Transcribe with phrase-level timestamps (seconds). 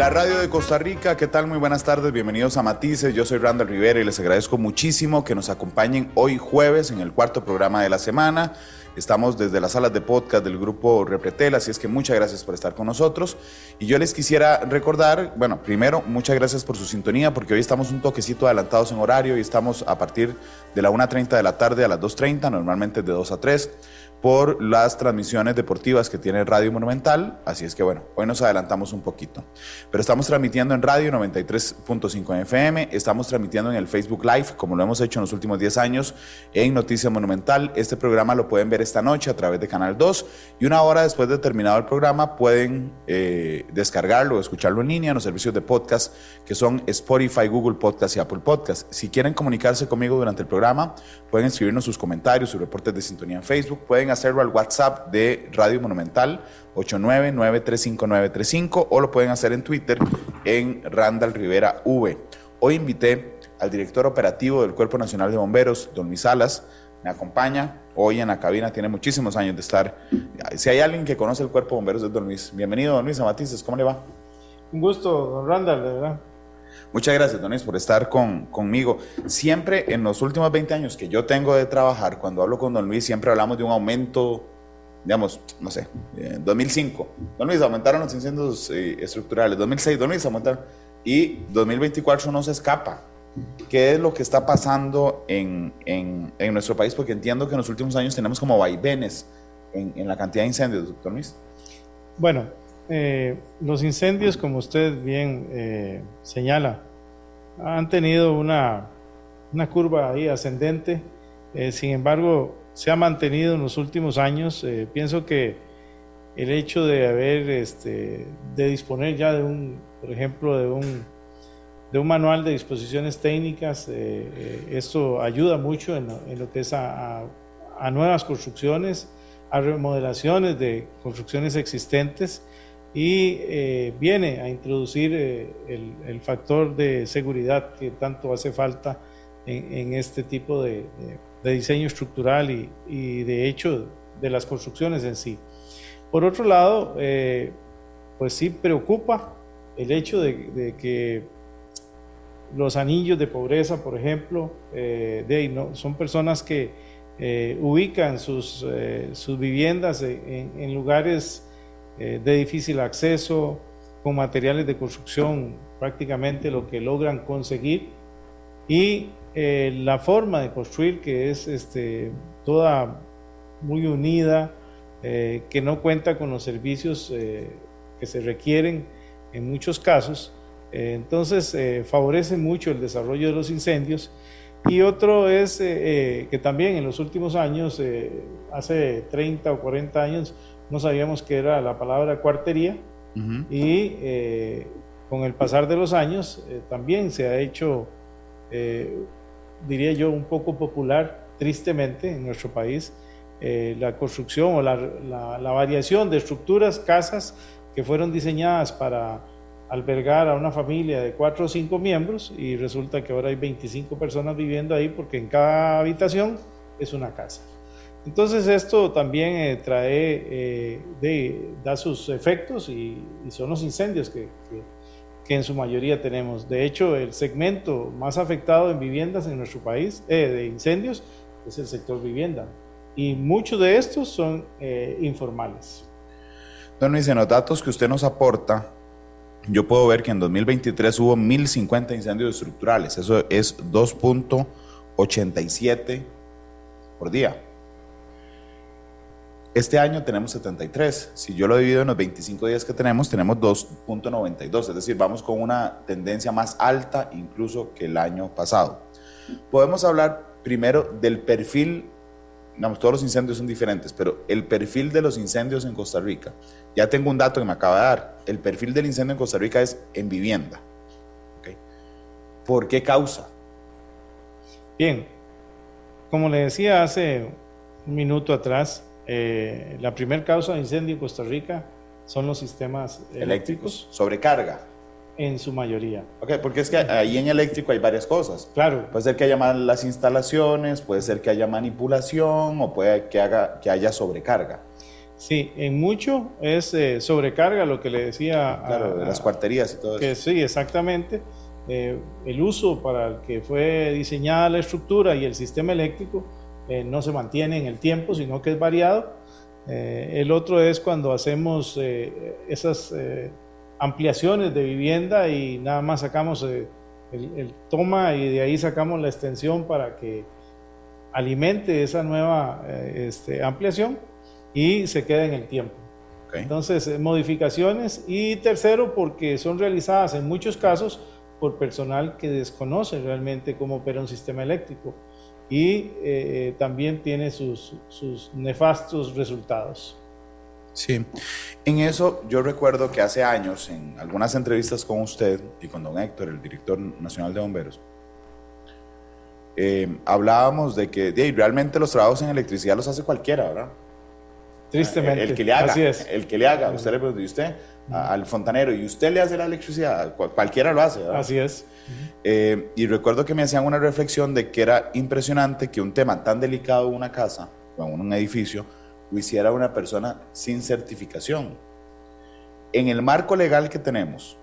[0.00, 1.46] La radio de Costa Rica, ¿qué tal?
[1.46, 3.14] Muy buenas tardes, bienvenidos a Matices.
[3.14, 7.12] Yo soy Randall Rivera y les agradezco muchísimo que nos acompañen hoy jueves en el
[7.12, 8.54] cuarto programa de la semana.
[8.96, 12.54] Estamos desde las salas de podcast del grupo Repretel, así es que muchas gracias por
[12.54, 13.36] estar con nosotros.
[13.78, 17.90] Y yo les quisiera recordar, bueno, primero, muchas gracias por su sintonía, porque hoy estamos
[17.90, 20.34] un toquecito adelantados en horario y estamos a partir
[20.74, 23.70] de la 1.30 de la tarde a las 2.30, normalmente de 2 a 3
[24.22, 28.92] por las transmisiones deportivas que tiene Radio Monumental, así es que bueno, hoy nos adelantamos
[28.92, 29.44] un poquito.
[29.90, 34.82] Pero estamos transmitiendo en Radio 93.5 FM, estamos transmitiendo en el Facebook Live, como lo
[34.82, 36.14] hemos hecho en los últimos 10 años,
[36.52, 37.72] en Noticias Monumental.
[37.74, 40.26] Este programa lo pueden ver esta noche a través de Canal 2
[40.60, 45.10] y una hora después de terminado el programa pueden eh, descargarlo o escucharlo en línea
[45.10, 48.92] en los servicios de podcast que son Spotify, Google Podcast y Apple Podcast.
[48.92, 50.94] Si quieren comunicarse conmigo durante el programa,
[51.30, 55.48] pueden escribirnos sus comentarios, sus reportes de sintonía en Facebook, pueden hacerlo al WhatsApp de
[55.52, 56.40] Radio Monumental
[56.74, 59.98] 899-35935 o lo pueden hacer en Twitter
[60.44, 62.18] en Randall Rivera V.
[62.60, 66.64] Hoy invité al director operativo del Cuerpo Nacional de Bomberos, don Luis Salas,
[67.02, 69.96] me acompaña hoy en la cabina, tiene muchísimos años de estar.
[70.56, 72.52] Si hay alguien que conoce el Cuerpo de Bomberos es don Luis.
[72.54, 73.98] Bienvenido, don Luis a Matices, ¿cómo le va?
[74.72, 76.20] Un gusto, don Randall, de verdad.
[76.92, 78.98] Muchas gracias, Donis, por estar con, conmigo.
[79.26, 82.86] Siempre en los últimos 20 años que yo tengo de trabajar, cuando hablo con Don
[82.86, 84.44] Luis, siempre hablamos de un aumento,
[85.04, 85.86] digamos, no sé,
[86.40, 87.08] 2005.
[87.38, 89.56] Don Luis, aumentaron los incendios eh, estructurales.
[89.56, 90.60] 2006, Don Luis, aumentaron.
[91.04, 93.02] Y 2024 no se escapa.
[93.68, 96.94] ¿Qué es lo que está pasando en, en, en nuestro país?
[96.96, 99.26] Porque entiendo que en los últimos años tenemos como vaivenes
[99.72, 101.36] en, en la cantidad de incendios, doctor Luis.
[102.18, 102.46] Bueno,
[102.92, 106.82] eh, los incendios, como usted bien eh, señala,
[107.62, 108.88] han tenido una,
[109.52, 111.00] una curva ahí ascendente.
[111.54, 114.66] Eh, sin embargo, se ha mantenido en los últimos años.
[114.92, 115.54] pienso que
[116.34, 121.04] el hecho de haber, este, de disponer ya de un, por ejemplo, de un,
[121.92, 126.08] de un manual de disposiciones técnicas, esto ayuda mucho en
[126.38, 127.22] lo, que es a,
[127.78, 129.08] a nuevas construcciones,
[129.50, 132.42] a remodelaciones de construcciones existentes
[132.92, 135.48] y eh, viene a introducir eh,
[136.06, 138.98] el, factor de seguridad que tanto hace falta
[139.46, 140.84] en, este tipo de,
[141.42, 143.86] diseño estructural y, de hecho
[144.20, 145.38] de las construcciones en sí.
[146.10, 147.52] Por otro lado, eh,
[148.18, 149.34] pues sí preocupa
[149.76, 151.22] el hecho de, que
[152.54, 156.70] los anillos de pobreza, por ejemplo, de, no, son personas que
[157.60, 158.66] ubican sus,
[159.12, 161.49] sus viviendas en, en lugares
[162.00, 163.60] eh, de difícil acceso,
[164.02, 167.90] con materiales de construcción prácticamente lo que logran conseguir
[168.66, 172.10] y eh, la forma de construir que es este,
[172.46, 173.02] toda
[173.60, 174.54] muy unida,
[175.02, 178.86] eh, que no cuenta con los servicios que se requieren
[179.34, 180.32] en muchos casos,
[180.72, 181.54] entonces
[181.86, 184.10] favorece mucho el desarrollo de los incendios.
[184.66, 187.82] Y otro es que también en los últimos años,
[188.52, 190.34] hace 30 o 40 años,
[190.70, 192.76] no sabíamos qué era la palabra cuartería
[193.50, 194.66] y eh,
[195.08, 197.88] con el pasar de los años eh, también se ha hecho,
[198.52, 198.96] eh,
[199.66, 202.92] diría yo, un poco popular, tristemente, en nuestro país,
[203.40, 207.34] la construcción o la, la, variación de estructuras, casas
[207.74, 209.22] que fueron diseñadas para
[209.70, 213.98] albergar a una familia de cuatro o cinco miembros y resulta que ahora hay 25
[213.98, 216.38] personas viviendo ahí porque en cada habitación
[216.78, 217.40] es una casa.
[218.06, 224.28] Entonces esto también eh, trae, eh, de, da sus efectos y, son los incendios que,
[225.28, 226.48] en su mayoría tenemos.
[226.48, 231.04] De hecho, el segmento más afectado en viviendas en nuestro país eh, de incendios
[231.46, 232.48] es el sector vivienda.
[232.96, 234.44] Y muchos de estos son
[235.00, 235.88] informales.
[236.80, 238.72] Don Luis, en los datos que usted nos aporta,
[239.46, 242.98] yo puedo ver que en 2023 hubo 1.050 incendios estructurales.
[242.98, 246.02] Eso es 2.87
[246.98, 247.40] por día.
[249.52, 251.10] Este año tenemos 73.
[251.14, 254.68] Si yo lo divido en los 25 días que tenemos, tenemos 2.92.
[254.68, 258.82] Es decir, vamos con una tendencia más alta incluso que el año pasado.
[259.50, 261.86] Podemos hablar primero del perfil,
[262.54, 266.32] digamos, todos los incendios son diferentes, pero el perfil de los incendios en Costa Rica.
[266.76, 268.18] Ya tengo un dato que me acaba de dar.
[268.26, 270.60] El perfil del incendio en Costa Rica es en vivienda.
[272.46, 273.28] ¿Por qué causa?
[274.78, 275.06] Bien,
[276.10, 277.30] como le decía hace
[277.86, 281.64] un minuto atrás, eh, la primera causa de incendio en Costa Rica
[282.06, 283.88] son los sistemas eléctricos.
[283.90, 284.60] Sobrecarga.
[285.18, 286.04] En su mayoría.
[286.20, 288.48] Ok, porque es que ahí en eléctrico hay varias cosas.
[288.54, 288.86] Claro.
[288.92, 293.58] Puede ser que haya malas instalaciones, puede ser que haya manipulación o puede que, haga,
[293.60, 294.60] que haya sobrecarga.
[295.16, 298.62] Sí, en mucho es eh, sobrecarga, lo que le decía.
[298.64, 300.30] Claro, de las cuarterías y todo que eso.
[300.30, 301.20] Sí, exactamente.
[301.68, 306.24] Eh, el uso para el que fue diseñada la estructura y el sistema eléctrico
[306.70, 309.18] eh, no se mantiene en el tiempo, sino que es variado.
[309.68, 311.78] el otro es cuando hacemos
[312.48, 312.94] esas
[313.78, 316.66] ampliaciones de vivienda y nada más sacamos el,
[317.12, 320.24] el, toma y de ahí sacamos la extensión para que
[321.12, 322.64] alimente esa nueva
[322.94, 323.98] este, ampliación
[324.54, 325.74] y se queda en el tiempo.
[326.32, 331.00] Entonces, eh, modificaciones y tercero, porque son realizadas en muchos casos
[331.40, 334.94] por personal que desconoce realmente cómo opera un sistema eléctrico
[335.50, 339.96] y eh, eh, también tiene sus, sus, nefastos resultados.
[340.72, 341.04] Sí,
[341.64, 345.98] en eso yo recuerdo que hace años, en algunas entrevistas con usted y con don
[345.98, 347.80] Héctor, el director nacional de bomberos,
[350.06, 353.68] hablábamos de que realmente los trabajos en electricidad los hace cualquiera, ¿verdad?
[354.70, 355.24] Tristemente.
[355.24, 355.72] El, que le haga.
[355.72, 356.06] Así es.
[356.08, 356.70] El que le haga.
[356.70, 357.54] Usted le pregunta, ¿y usted?
[357.92, 360.14] al fontanero, ¿y usted le hace la electricidad?
[360.14, 361.64] cualquiera lo hace, Así es.
[362.22, 366.22] Eh, y recuerdo que me hacían una reflexión de que era impresionante que un tema
[366.22, 368.64] tan delicado en una casa o un edificio
[369.10, 371.58] lo hiciera una persona sin certificación.
[372.72, 374.36] En el marco legal que tenemos,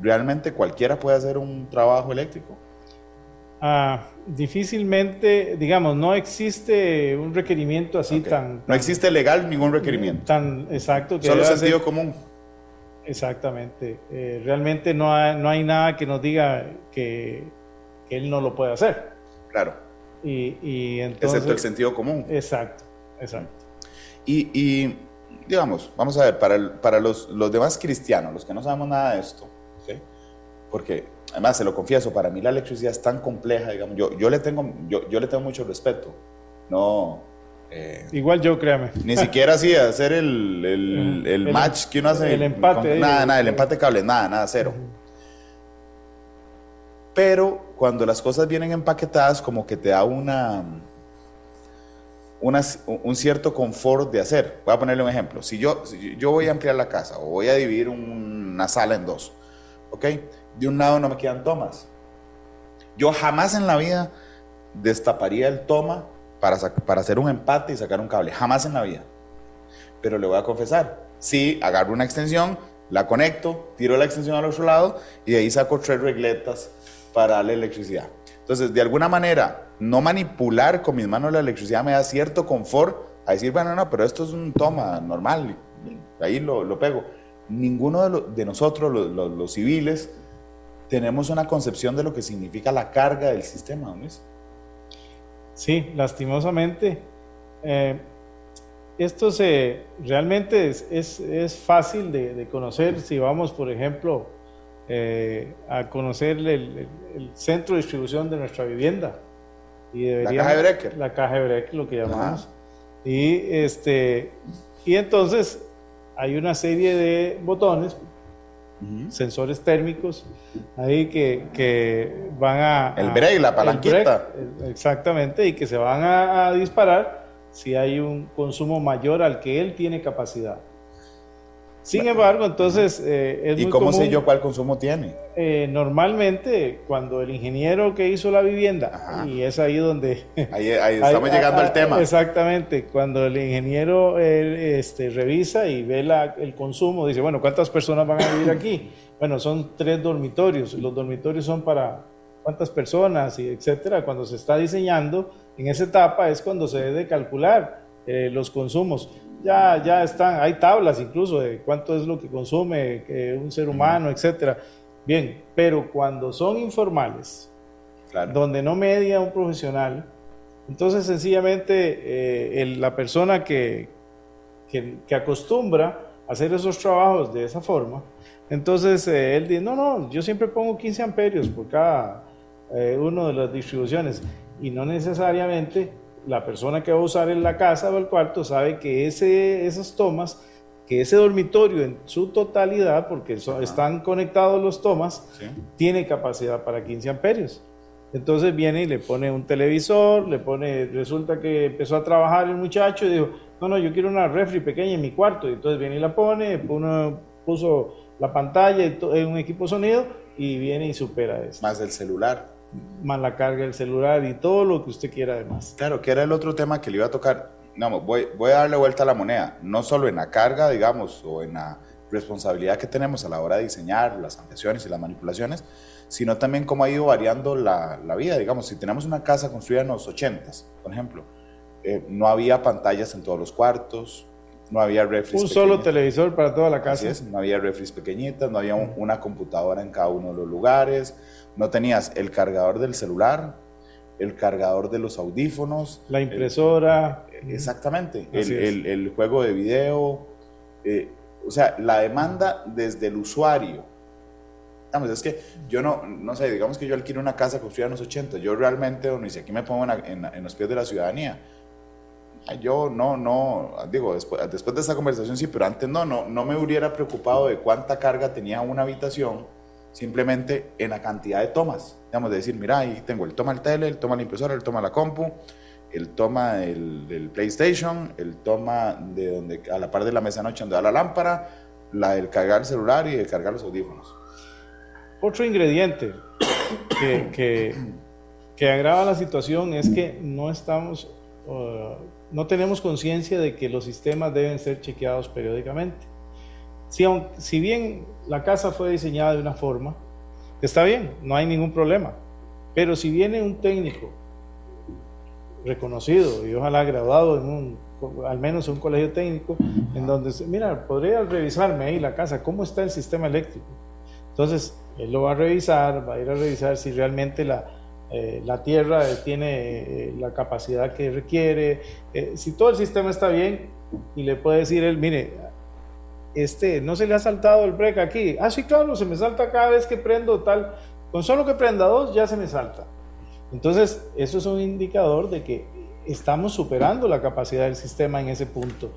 [0.00, 2.56] ¿realmente cualquiera puede hacer un trabajo eléctrico?
[3.64, 10.24] Ah, difícilmente, digamos, no existe un requerimiento así tan, No existe legal ningún requerimiento.
[10.24, 11.20] Tan exacto.
[11.20, 12.12] Que Solo sentido común.
[13.04, 14.00] Exactamente.
[14.10, 17.44] Eh, realmente no hay, no hay nada que nos diga que,
[18.08, 19.12] que él no lo puede hacer.
[19.48, 19.74] Claro.
[20.24, 22.26] Y, y entonces, Excepto el sentido común.
[22.28, 22.82] Exacto,
[23.20, 23.64] exacto.
[24.26, 24.98] Y, y
[25.46, 29.14] digamos, vamos a ver, para, para los, los, demás cristianos, los que no sabemos nada
[29.14, 29.48] de esto,
[29.86, 29.94] ¿sí?
[30.68, 34.30] porque además se lo confieso, para mí la electricidad es tan compleja, digamos, yo, yo,
[34.30, 36.14] le, tengo, yo, yo le tengo mucho respeto,
[36.70, 37.32] no...
[37.74, 38.90] Eh, Igual yo, créame.
[39.02, 42.34] Ni siquiera así hacer el, el, el, match que uno hace.
[42.34, 42.90] El empate.
[42.90, 44.74] Con, nada, nada, el empate cable, nada, nada, cero.
[47.14, 50.64] Pero cuando las cosas vienen empaquetadas, como que te da una,
[52.42, 54.60] una, un cierto confort de hacer.
[54.64, 55.42] Voy a ponerle un ejemplo.
[55.42, 58.96] Si yo, si yo voy a ampliar la casa o voy a dividir una sala
[58.96, 59.32] en dos,
[59.90, 60.04] ¿ok?
[60.58, 61.86] De un lado no me quedan tomas.
[62.96, 64.10] Yo jamás en la vida
[64.74, 66.04] destaparía el toma
[66.40, 68.32] para, para hacer un empate y sacar un cable.
[68.32, 69.02] Jamás en la vida.
[70.00, 72.58] Pero le voy a confesar, sí, agarro una extensión,
[72.90, 76.70] la conecto, tiro la extensión al otro lado y de ahí saco tres regletas
[77.14, 78.08] para darle electricidad.
[78.40, 82.96] Entonces, de alguna manera, no manipular con mis manos la electricidad me da cierto confort
[83.24, 85.56] a decir, bueno, no, pero esto es un toma normal,
[86.20, 87.04] ahí lo, lo pego.
[87.48, 90.10] Ninguno de, nosotros, los civiles,
[90.92, 94.22] tenemos una concepción de lo que significa la carga del sistema, ¿no es?
[95.54, 96.98] Sí, lastimosamente.
[97.62, 97.98] Eh,
[98.98, 104.26] esto se, realmente es, es, es fácil de, de, conocer si vamos, por ejemplo,
[104.86, 109.18] eh, a conocer el, el, el, centro de distribución de nuestra vivienda.
[109.94, 110.98] Y la caja de Brecker.
[110.98, 112.50] La caja de Brecker, lo que llamamos.
[113.02, 114.30] Y, este,
[114.84, 115.58] y entonces
[116.18, 117.96] hay una serie de botones
[119.08, 120.26] sensores térmicos
[120.76, 122.94] ahí que, que van a...
[122.96, 124.28] El break, la palanquita.
[124.34, 129.40] Break, exactamente, y que se van a, a, disparar si hay un consumo mayor al
[129.40, 130.58] que él tiene capacidad.
[131.82, 135.14] Sin embargo, entonces eh, es ¿Y muy cómo común, sé yo cuál consumo tiene?
[135.34, 139.26] Eh, normalmente, cuando el ingeniero que hizo la vivienda, Ajá.
[139.26, 140.22] y es ahí donde...
[140.52, 142.00] Ahí, ahí estamos ahí- llegando al tema.
[142.00, 147.68] Exactamente, cuando el ingeniero eh, este, revisa y ve la- el consumo, dice, bueno, ¿cuántas
[147.70, 148.90] personas van a vivir aquí?
[149.22, 152.00] Bueno, son tres dormitorios, los dormitorios son para
[152.42, 154.04] cuántas personas y etcétera.
[154.04, 159.10] Cuando se está diseñando, en esa etapa es cuando se debe calcular eh, los consumos.
[159.42, 163.68] Ya, ya están, hay tablas incluso de cuánto es lo que consume eh, un ser
[163.68, 164.58] humano, etcétera.
[165.04, 167.48] Bien, pero cuando son informales,
[168.10, 168.32] Claro.
[168.32, 170.04] donde no media un profesional,
[170.68, 173.88] entonces sencillamente eh, el- la persona que,
[174.70, 178.02] que, que acostumbra a hacer esos trabajos de esa forma,
[178.50, 182.22] entonces eh, él dice, no, no, yo siempre pongo 15 amperios por cada
[182.74, 184.22] eh, uno de las distribuciones
[184.60, 185.90] y no necesariamente
[186.26, 189.66] la persona que va a usar en la casa o el cuarto sabe que ese,
[189.66, 190.42] esas tomas,
[190.86, 195.46] que ese dormitorio en su totalidad, porque so- están conectados los tomas, Sí.
[195.76, 197.62] tiene capacidad para 15 amperios.
[198.14, 202.56] Entonces viene y le pone un televisor, le pone, resulta que empezó a trabajar el
[202.56, 203.28] muchacho y dijo,
[203.60, 205.48] no, no, yo quiero una refri pequeña en mi cuarto.
[205.48, 210.04] Y entonces viene y la pone, uno puso la pantalla y un equipo sonido
[210.36, 211.62] y viene y supera eso.
[211.62, 212.48] Más el celular.
[213.02, 215.74] Más la carga del celular y todo lo que usted quiera además.
[215.76, 217.50] Claro, que era el otro tema que le iba a tocar.
[217.76, 221.22] No, voy, voy a darle vuelta a la moneda, no solo en la carga, digamos,
[221.24, 221.78] o en la
[222.10, 225.64] responsabilidad que tenemos a la hora de diseñar las ampliaciones y las manipulaciones,
[226.08, 228.36] sino también cómo ha ido variando la, la vida.
[228.38, 231.24] Digamos, si tenemos una casa construida en los 80s, por ejemplo,
[231.84, 234.26] eh, no había pantallas en todos los cuartos,
[234.70, 235.42] no había refris.
[235.42, 237.06] Un solo televisor para toda la casa.
[237.30, 241.14] no había refris pequeñitas, no había una computadora en cada uno de los lugares,
[241.56, 243.56] no tenías el cargador del celular,
[244.18, 246.02] el cargador de los audífonos.
[246.08, 247.26] La impresora.
[247.48, 250.26] exactamente, el, el, juego de video.
[250.84, 251.08] Eh,
[251.46, 253.84] o sea, la demanda desde el usuario.
[254.86, 257.92] Digamos, es que yo no, no sé, digamos que yo alquilo una casa construida en
[257.92, 260.84] los 80, yo realmente, ni si aquí me pongo en, en, los pies de la
[260.84, 261.38] ciudadanía,
[262.60, 266.44] yo no, no, digo, después, después, de esta conversación sí, pero antes no, no, no
[266.44, 269.46] me hubiera preocupado de cuánta carga tenía una habitación,
[269.92, 271.98] simplemente en la cantidad de tomas.
[272.06, 274.62] Digamos, de decir, mira, ahí tengo el toma el tele, el toma la impresora, el
[274.62, 275.32] toma la compu,
[275.92, 280.64] el toma del, PlayStation, el toma de donde a la par de la mesa noche
[280.64, 281.48] donde da la lámpara,
[281.92, 284.14] la del cargar el celular y de cargar los audífonos.
[285.20, 286.14] Otro ingrediente
[286.98, 287.74] que,
[288.56, 291.10] que, agrava la situación es que no estamos,
[291.46, 291.96] uh,
[292.30, 296.11] no tenemos conciencia de que los sistemas deben ser chequeados periódicamente.
[296.92, 299.94] Si, bien la casa fue diseñada de una forma,
[300.60, 302.12] está bien, no hay ningún problema.
[302.74, 304.10] Pero si viene un técnico
[305.64, 307.78] reconocido y ojalá graduado en un,
[308.26, 309.56] al menos en un colegio técnico,
[309.94, 313.64] en donde, mira, podría revisarme ahí la casa, cómo está el sistema eléctrico.
[314.28, 317.70] Entonces, él lo va a revisar, va a ir a revisar si realmente la,
[318.10, 321.80] eh, tierra tiene eh, la capacidad que requiere,
[322.12, 323.70] eh, si todo el sistema está bien,
[324.14, 325.51] y le puede decir él, mire,
[326.34, 328.36] este, no se le ha saltado el break aquí.
[328.40, 330.74] Ah, sí, claro, se me salta cada vez que prendo tal.
[331.10, 332.86] Con solo que prenda dos, ya se me salta.
[333.52, 335.66] Entonces, eso es un indicador de que
[336.06, 338.90] estamos superando la capacidad del sistema en ese punto.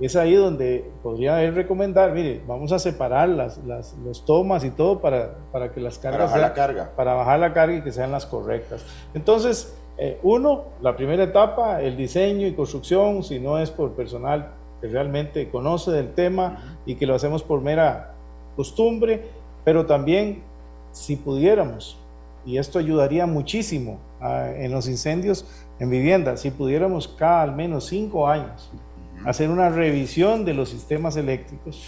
[0.00, 4.70] Es ahí donde podría él recomendar, mire, vamos a separar las, las los tomas y
[4.70, 6.22] todo para, para que las cargas...
[6.22, 6.96] Para bajar la carga.
[6.96, 8.84] Para bajar la carga y que sean las correctas.
[9.14, 14.54] Entonces, eh, uno, la primera etapa, el diseño y construcción, si no es por personal
[14.82, 18.14] que realmente conoce del tema y que lo hacemos por mera
[18.56, 19.30] costumbre,
[19.64, 20.42] pero también
[20.90, 21.96] si pudiéramos
[22.44, 25.46] y esto ayudaría muchísimo ah, en los incendios
[25.78, 28.70] en viviendas, si pudiéramos cada al menos cinco años
[29.24, 31.80] hacer una revisión de los sistemas eléctricos.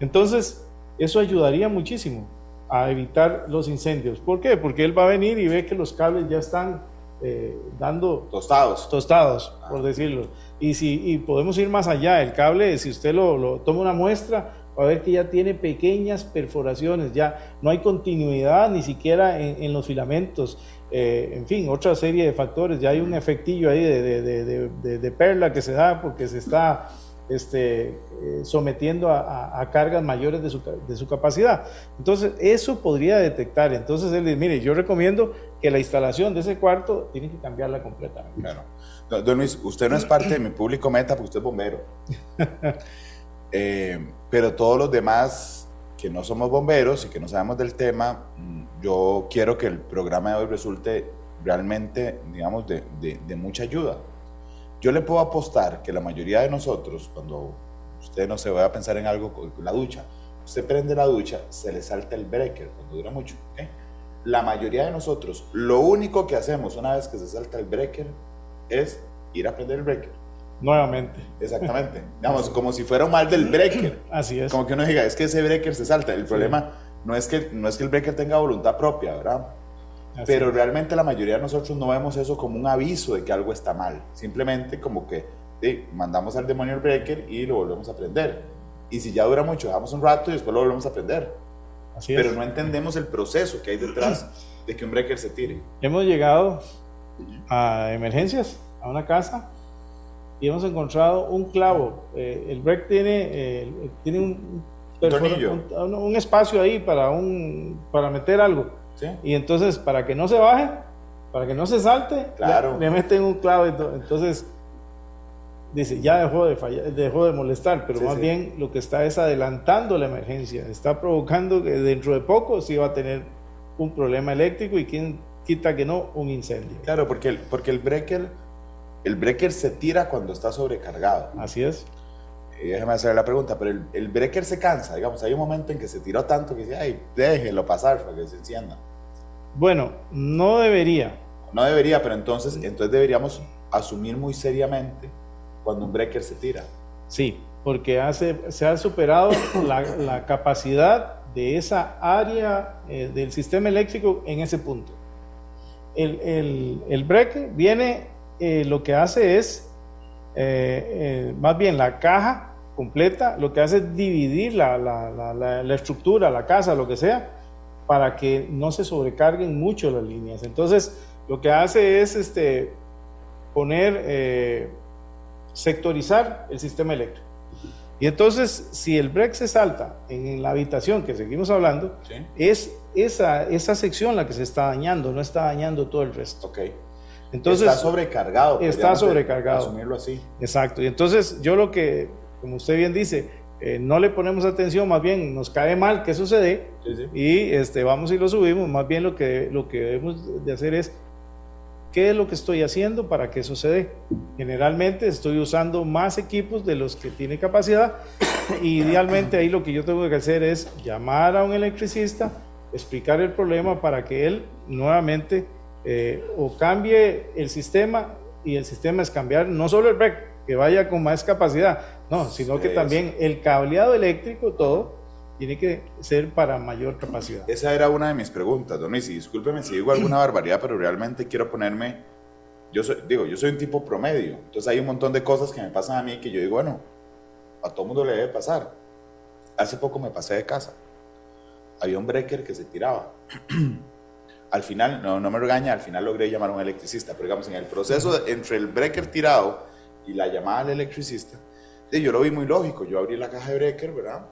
[0.00, 0.66] Entonces,
[0.98, 2.26] eso ayudaría muchísimo
[2.70, 4.18] a evitar los incendios.
[4.18, 4.56] ¿Por qué?
[4.56, 6.82] Porque él va a venir y ve que los cables ya están
[7.22, 8.28] eh, dando...
[8.30, 8.88] Tostados.
[8.88, 10.28] Tostados, por decirlo.
[10.58, 12.22] Y, si, y podemos ir más allá.
[12.22, 15.54] El cable, si usted lo, lo toma una muestra, va a ver que ya tiene
[15.54, 20.58] pequeñas perforaciones, ya no hay continuidad ni siquiera en, los filamentos,
[20.90, 25.62] eh, en fin, otra serie de factores, ya hay un efectillo ahí de, perla que
[25.62, 26.88] se da porque se está
[27.30, 27.88] este,
[28.22, 30.50] eh, sometiendo a, cargas mayores de
[30.96, 31.64] su, capacidad.
[31.98, 33.72] Entonces, eso podría detectar.
[33.72, 35.32] Entonces, él dice, mire, yo recomiendo
[35.62, 38.40] que la instalación de ese cuarto tiene que cambiarla completamente.
[38.40, 38.64] Claro.
[39.24, 41.80] Don Luis, usted no es parte de mi público meta porque usted es bombero.
[43.52, 43.98] Eh,
[44.30, 45.68] pero todos los demás
[45.98, 49.80] que no somos bomberos y que no sabemos del tema, mm, yo quiero que el
[49.80, 51.10] programa de hoy resulte
[51.44, 53.98] realmente, digamos, de, de, mucha ayuda.
[54.80, 57.54] Yo le puedo apostar que la mayoría de nosotros, cuando
[58.00, 60.04] usted no se va a pensar en algo con la ducha,
[60.44, 63.34] usted prende la ducha, se le salta el breaker cuando dura mucho.
[64.24, 68.06] La mayoría de nosotros, lo único que hacemos una vez que se salta el breaker
[68.68, 69.00] es
[69.34, 70.10] ir a prender el breaker.
[70.60, 71.20] Nuevamente.
[71.40, 72.02] Exactamente.
[72.20, 73.98] Digamos, como si fuera un mal del breaker.
[74.10, 74.52] Así es.
[74.52, 76.12] Como que uno diga, es que ese breaker se salta.
[76.12, 76.72] El problema
[77.04, 79.46] no, es que, no es que el breaker tenga voluntad propia, ¿verdad?
[80.26, 83.52] Pero realmente la mayoría de nosotros no vemos eso como un aviso de que algo
[83.52, 84.02] está mal.
[84.12, 85.24] Simplemente como que
[85.92, 88.42] mandamos al demonio el breaker y lo volvemos a prender.
[88.90, 91.32] Y si ya dura mucho, dejamos un rato y después lo volvemos a prender.
[91.96, 94.28] Así Pero no entendemos el proceso que hay detrás
[94.66, 95.60] de que un breaker se tire.
[95.80, 96.60] Hemos llegado
[97.48, 99.50] a emergencias, a una casa,
[100.40, 102.04] y hemos encontrado un clavo.
[102.16, 104.62] Eh, el break tiene, eh, tiene un,
[105.00, 108.70] un, espacio ahí para, un, para meter algo.
[109.22, 110.70] Y entonces, para que no se baje,
[111.32, 112.78] para que no se salte, claro.
[112.78, 113.66] le, meten un clavo.
[113.66, 114.46] Entonces,
[115.72, 119.18] dice, ya dejó de, fallar, dejó de molestar, pero más bien lo que está es
[119.18, 120.66] adelantando la emergencia.
[120.66, 123.22] Está provocando que dentro de poco sí va a tener
[123.78, 126.76] un problema eléctrico y quien quita que no, un incendio.
[126.84, 128.28] Claro, porque el, porque el breaker
[129.04, 131.30] el breaker se tira cuando está sobrecargado.
[131.38, 131.86] Así es.
[132.62, 135.72] y déjeme hacer la pregunta, pero el, el breaker se cansa, digamos, hay un momento
[135.72, 138.76] en que se tiró tanto que dice, ay, déjelo pasar para que se encienda.
[139.54, 141.16] Bueno, no debería.
[141.52, 145.08] No debería, pero entonces, entonces deberíamos asumir muy seriamente
[145.64, 146.64] cuando un breaker se tira.
[147.08, 149.32] Sí, porque hace, se ha superado
[149.66, 154.92] la, la capacidad de esa área eh, del sistema eléctrico en ese punto.
[155.94, 158.06] El, el, el breaker viene,
[158.38, 159.68] eh, lo que hace es,
[160.36, 165.74] eh, más bien la caja completa, lo que hace es dividir la, la, la, la
[165.74, 167.39] estructura, la casa, lo que sea,
[167.90, 170.44] para que no se sobrecarguen mucho las líneas.
[170.44, 172.72] Entonces, lo que hace es este,
[173.52, 174.68] poner, eh,
[175.54, 177.26] sectorizar el sistema eléctrico.
[177.98, 182.14] Y entonces, si el break se salta en la habitación que seguimos hablando, ¿Sí?
[182.36, 186.46] es esa, esa sección la que se está dañando, no está dañando todo el resto.
[186.46, 186.60] Ok.
[187.32, 188.60] Entonces, está sobrecargado.
[188.60, 189.66] está sobrecargado.
[189.66, 190.20] Asumirlo así.
[190.40, 190.80] Exacto.
[190.80, 192.08] Y entonces, yo lo que,
[192.40, 193.28] como usted bien dice,
[193.60, 197.04] eh, no le ponemos atención, más bien nos cae mal que sucede Sí, sí.
[197.12, 198.68] y este, vamos y lo subimos.
[198.68, 200.92] Más bien lo que, lo que debemos de hacer es,
[201.92, 203.88] ¿qué es lo que estoy haciendo para que dé?
[204.38, 207.96] Generalmente estoy usando más equipos de los que tiene capacidad
[208.62, 212.32] y idealmente ahí lo que yo tengo que hacer es llamar a un electricista,
[212.72, 215.44] explicar el problema para que él nuevamente
[215.84, 218.14] eh, o cambie el sistema
[218.44, 222.28] y el sistema es cambiar no solo el break, que vaya con más capacidad, no,
[222.28, 222.74] sino Sí, que sí.
[222.74, 224.98] también el cableado eléctrico, todo,
[225.38, 227.48] tiene que ser para mayor capacidad.
[227.48, 230.76] Esa era una de mis preguntas, don Luis, y discúlpeme si digo alguna barbaridad, pero
[230.76, 232.02] realmente quiero ponerme,
[232.72, 235.62] yo soy, digo, yo soy un tipo promedio, entonces hay un montón de cosas que
[235.62, 236.80] me pasan a mí que yo digo, bueno,
[237.62, 238.74] a todo mundo le debe pasar.
[239.56, 240.74] Hace poco me pasé de casa,
[241.80, 243.12] había un breaker que se tiraba.
[244.50, 247.48] al final, no, no me regaña, al final logré llamar a un electricista, pero digamos,
[247.48, 249.64] en el proceso entre el breaker tirado
[250.06, 251.38] y la llamada al electricista,
[251.90, 254.26] yo lo vi muy lógico, yo abrí la caja de breaker, ¿verdad?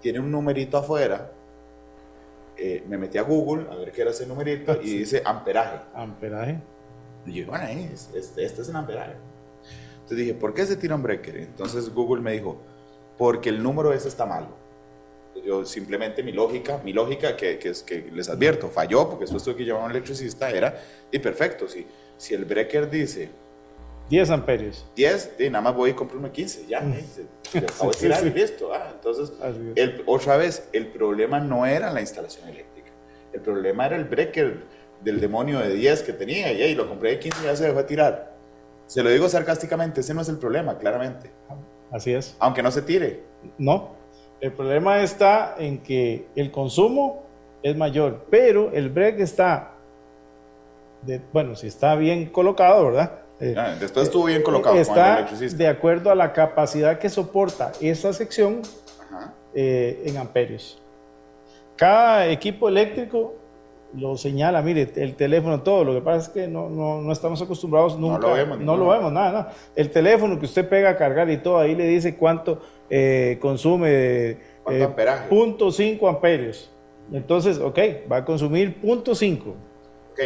[0.00, 1.30] Tiene un numerito afuera,
[2.56, 4.98] eh, me metí a Google a ver qué era ese numerito y Sí.
[4.98, 5.78] dice amperaje.
[5.94, 6.58] Amperaje.
[7.26, 9.14] Y yo, bueno, es- este, este es el amperaje.
[9.94, 11.36] Entonces dije, ¿por qué se tira un breaker?
[11.36, 12.58] Entonces Google me dijo,
[13.16, 14.48] porque el número ese está malo.
[15.44, 19.42] Yo simplemente mi lógica, mi lógica que, que, es, que les advierto, falló porque después
[19.42, 20.78] tuve que llamar a un electricista, era,
[21.10, 21.86] y perfecto, si,
[22.18, 23.30] si el breaker dice
[24.10, 24.84] 10 amperios.
[24.96, 27.90] 10, y nada más voy y compro uno de 15, ya, eh, se, se acabó
[27.90, 28.26] de Sí, tirar sí.
[28.26, 28.74] y listo.
[28.74, 29.32] ah, entonces,
[29.76, 32.90] el- otra vez, el problema no era la instalación eléctrica,
[33.32, 34.64] el problema era el breaker
[35.02, 37.64] del demonio de 10 que tenía, y, ahí lo compré de 15 y ya se
[37.64, 38.36] dejó de tirar.
[38.86, 41.30] Se lo digo sarcásticamente, ese no es el problema, claramente,
[41.92, 42.36] Así es.
[42.40, 43.22] aunque no se tire.
[43.56, 43.94] No.
[44.40, 47.22] El problema está en que el consumo
[47.62, 49.74] es mayor, pero el break está,
[51.02, 53.19] de, bueno, si está bien colocado, ¿verdad?
[53.40, 55.26] Eh, Ah, Después estuvo bien colocado con el está
[55.56, 58.60] de acuerdo a la capacidad que soporta esa sección
[59.10, 59.32] Ajá.
[59.54, 60.80] eh, en amperios.
[61.76, 63.34] Cada equipo eléctrico
[63.94, 65.82] lo señala, mire, el teléfono, todo.
[65.84, 68.28] Lo que pasa es que no, no, no estamos acostumbrados No nunca.
[68.28, 69.52] lo vemos, No lo vemos, nada, nada.
[69.74, 74.36] El teléfono que usted pega a cargar y todo, ahí le dice cuánto eh, consume.
[74.62, 75.28] ¿Cuánto amperaje?
[75.28, 76.70] Punto 5 amperios.
[77.12, 77.78] Entonces, ok,
[78.12, 79.54] va a consumir punto 5.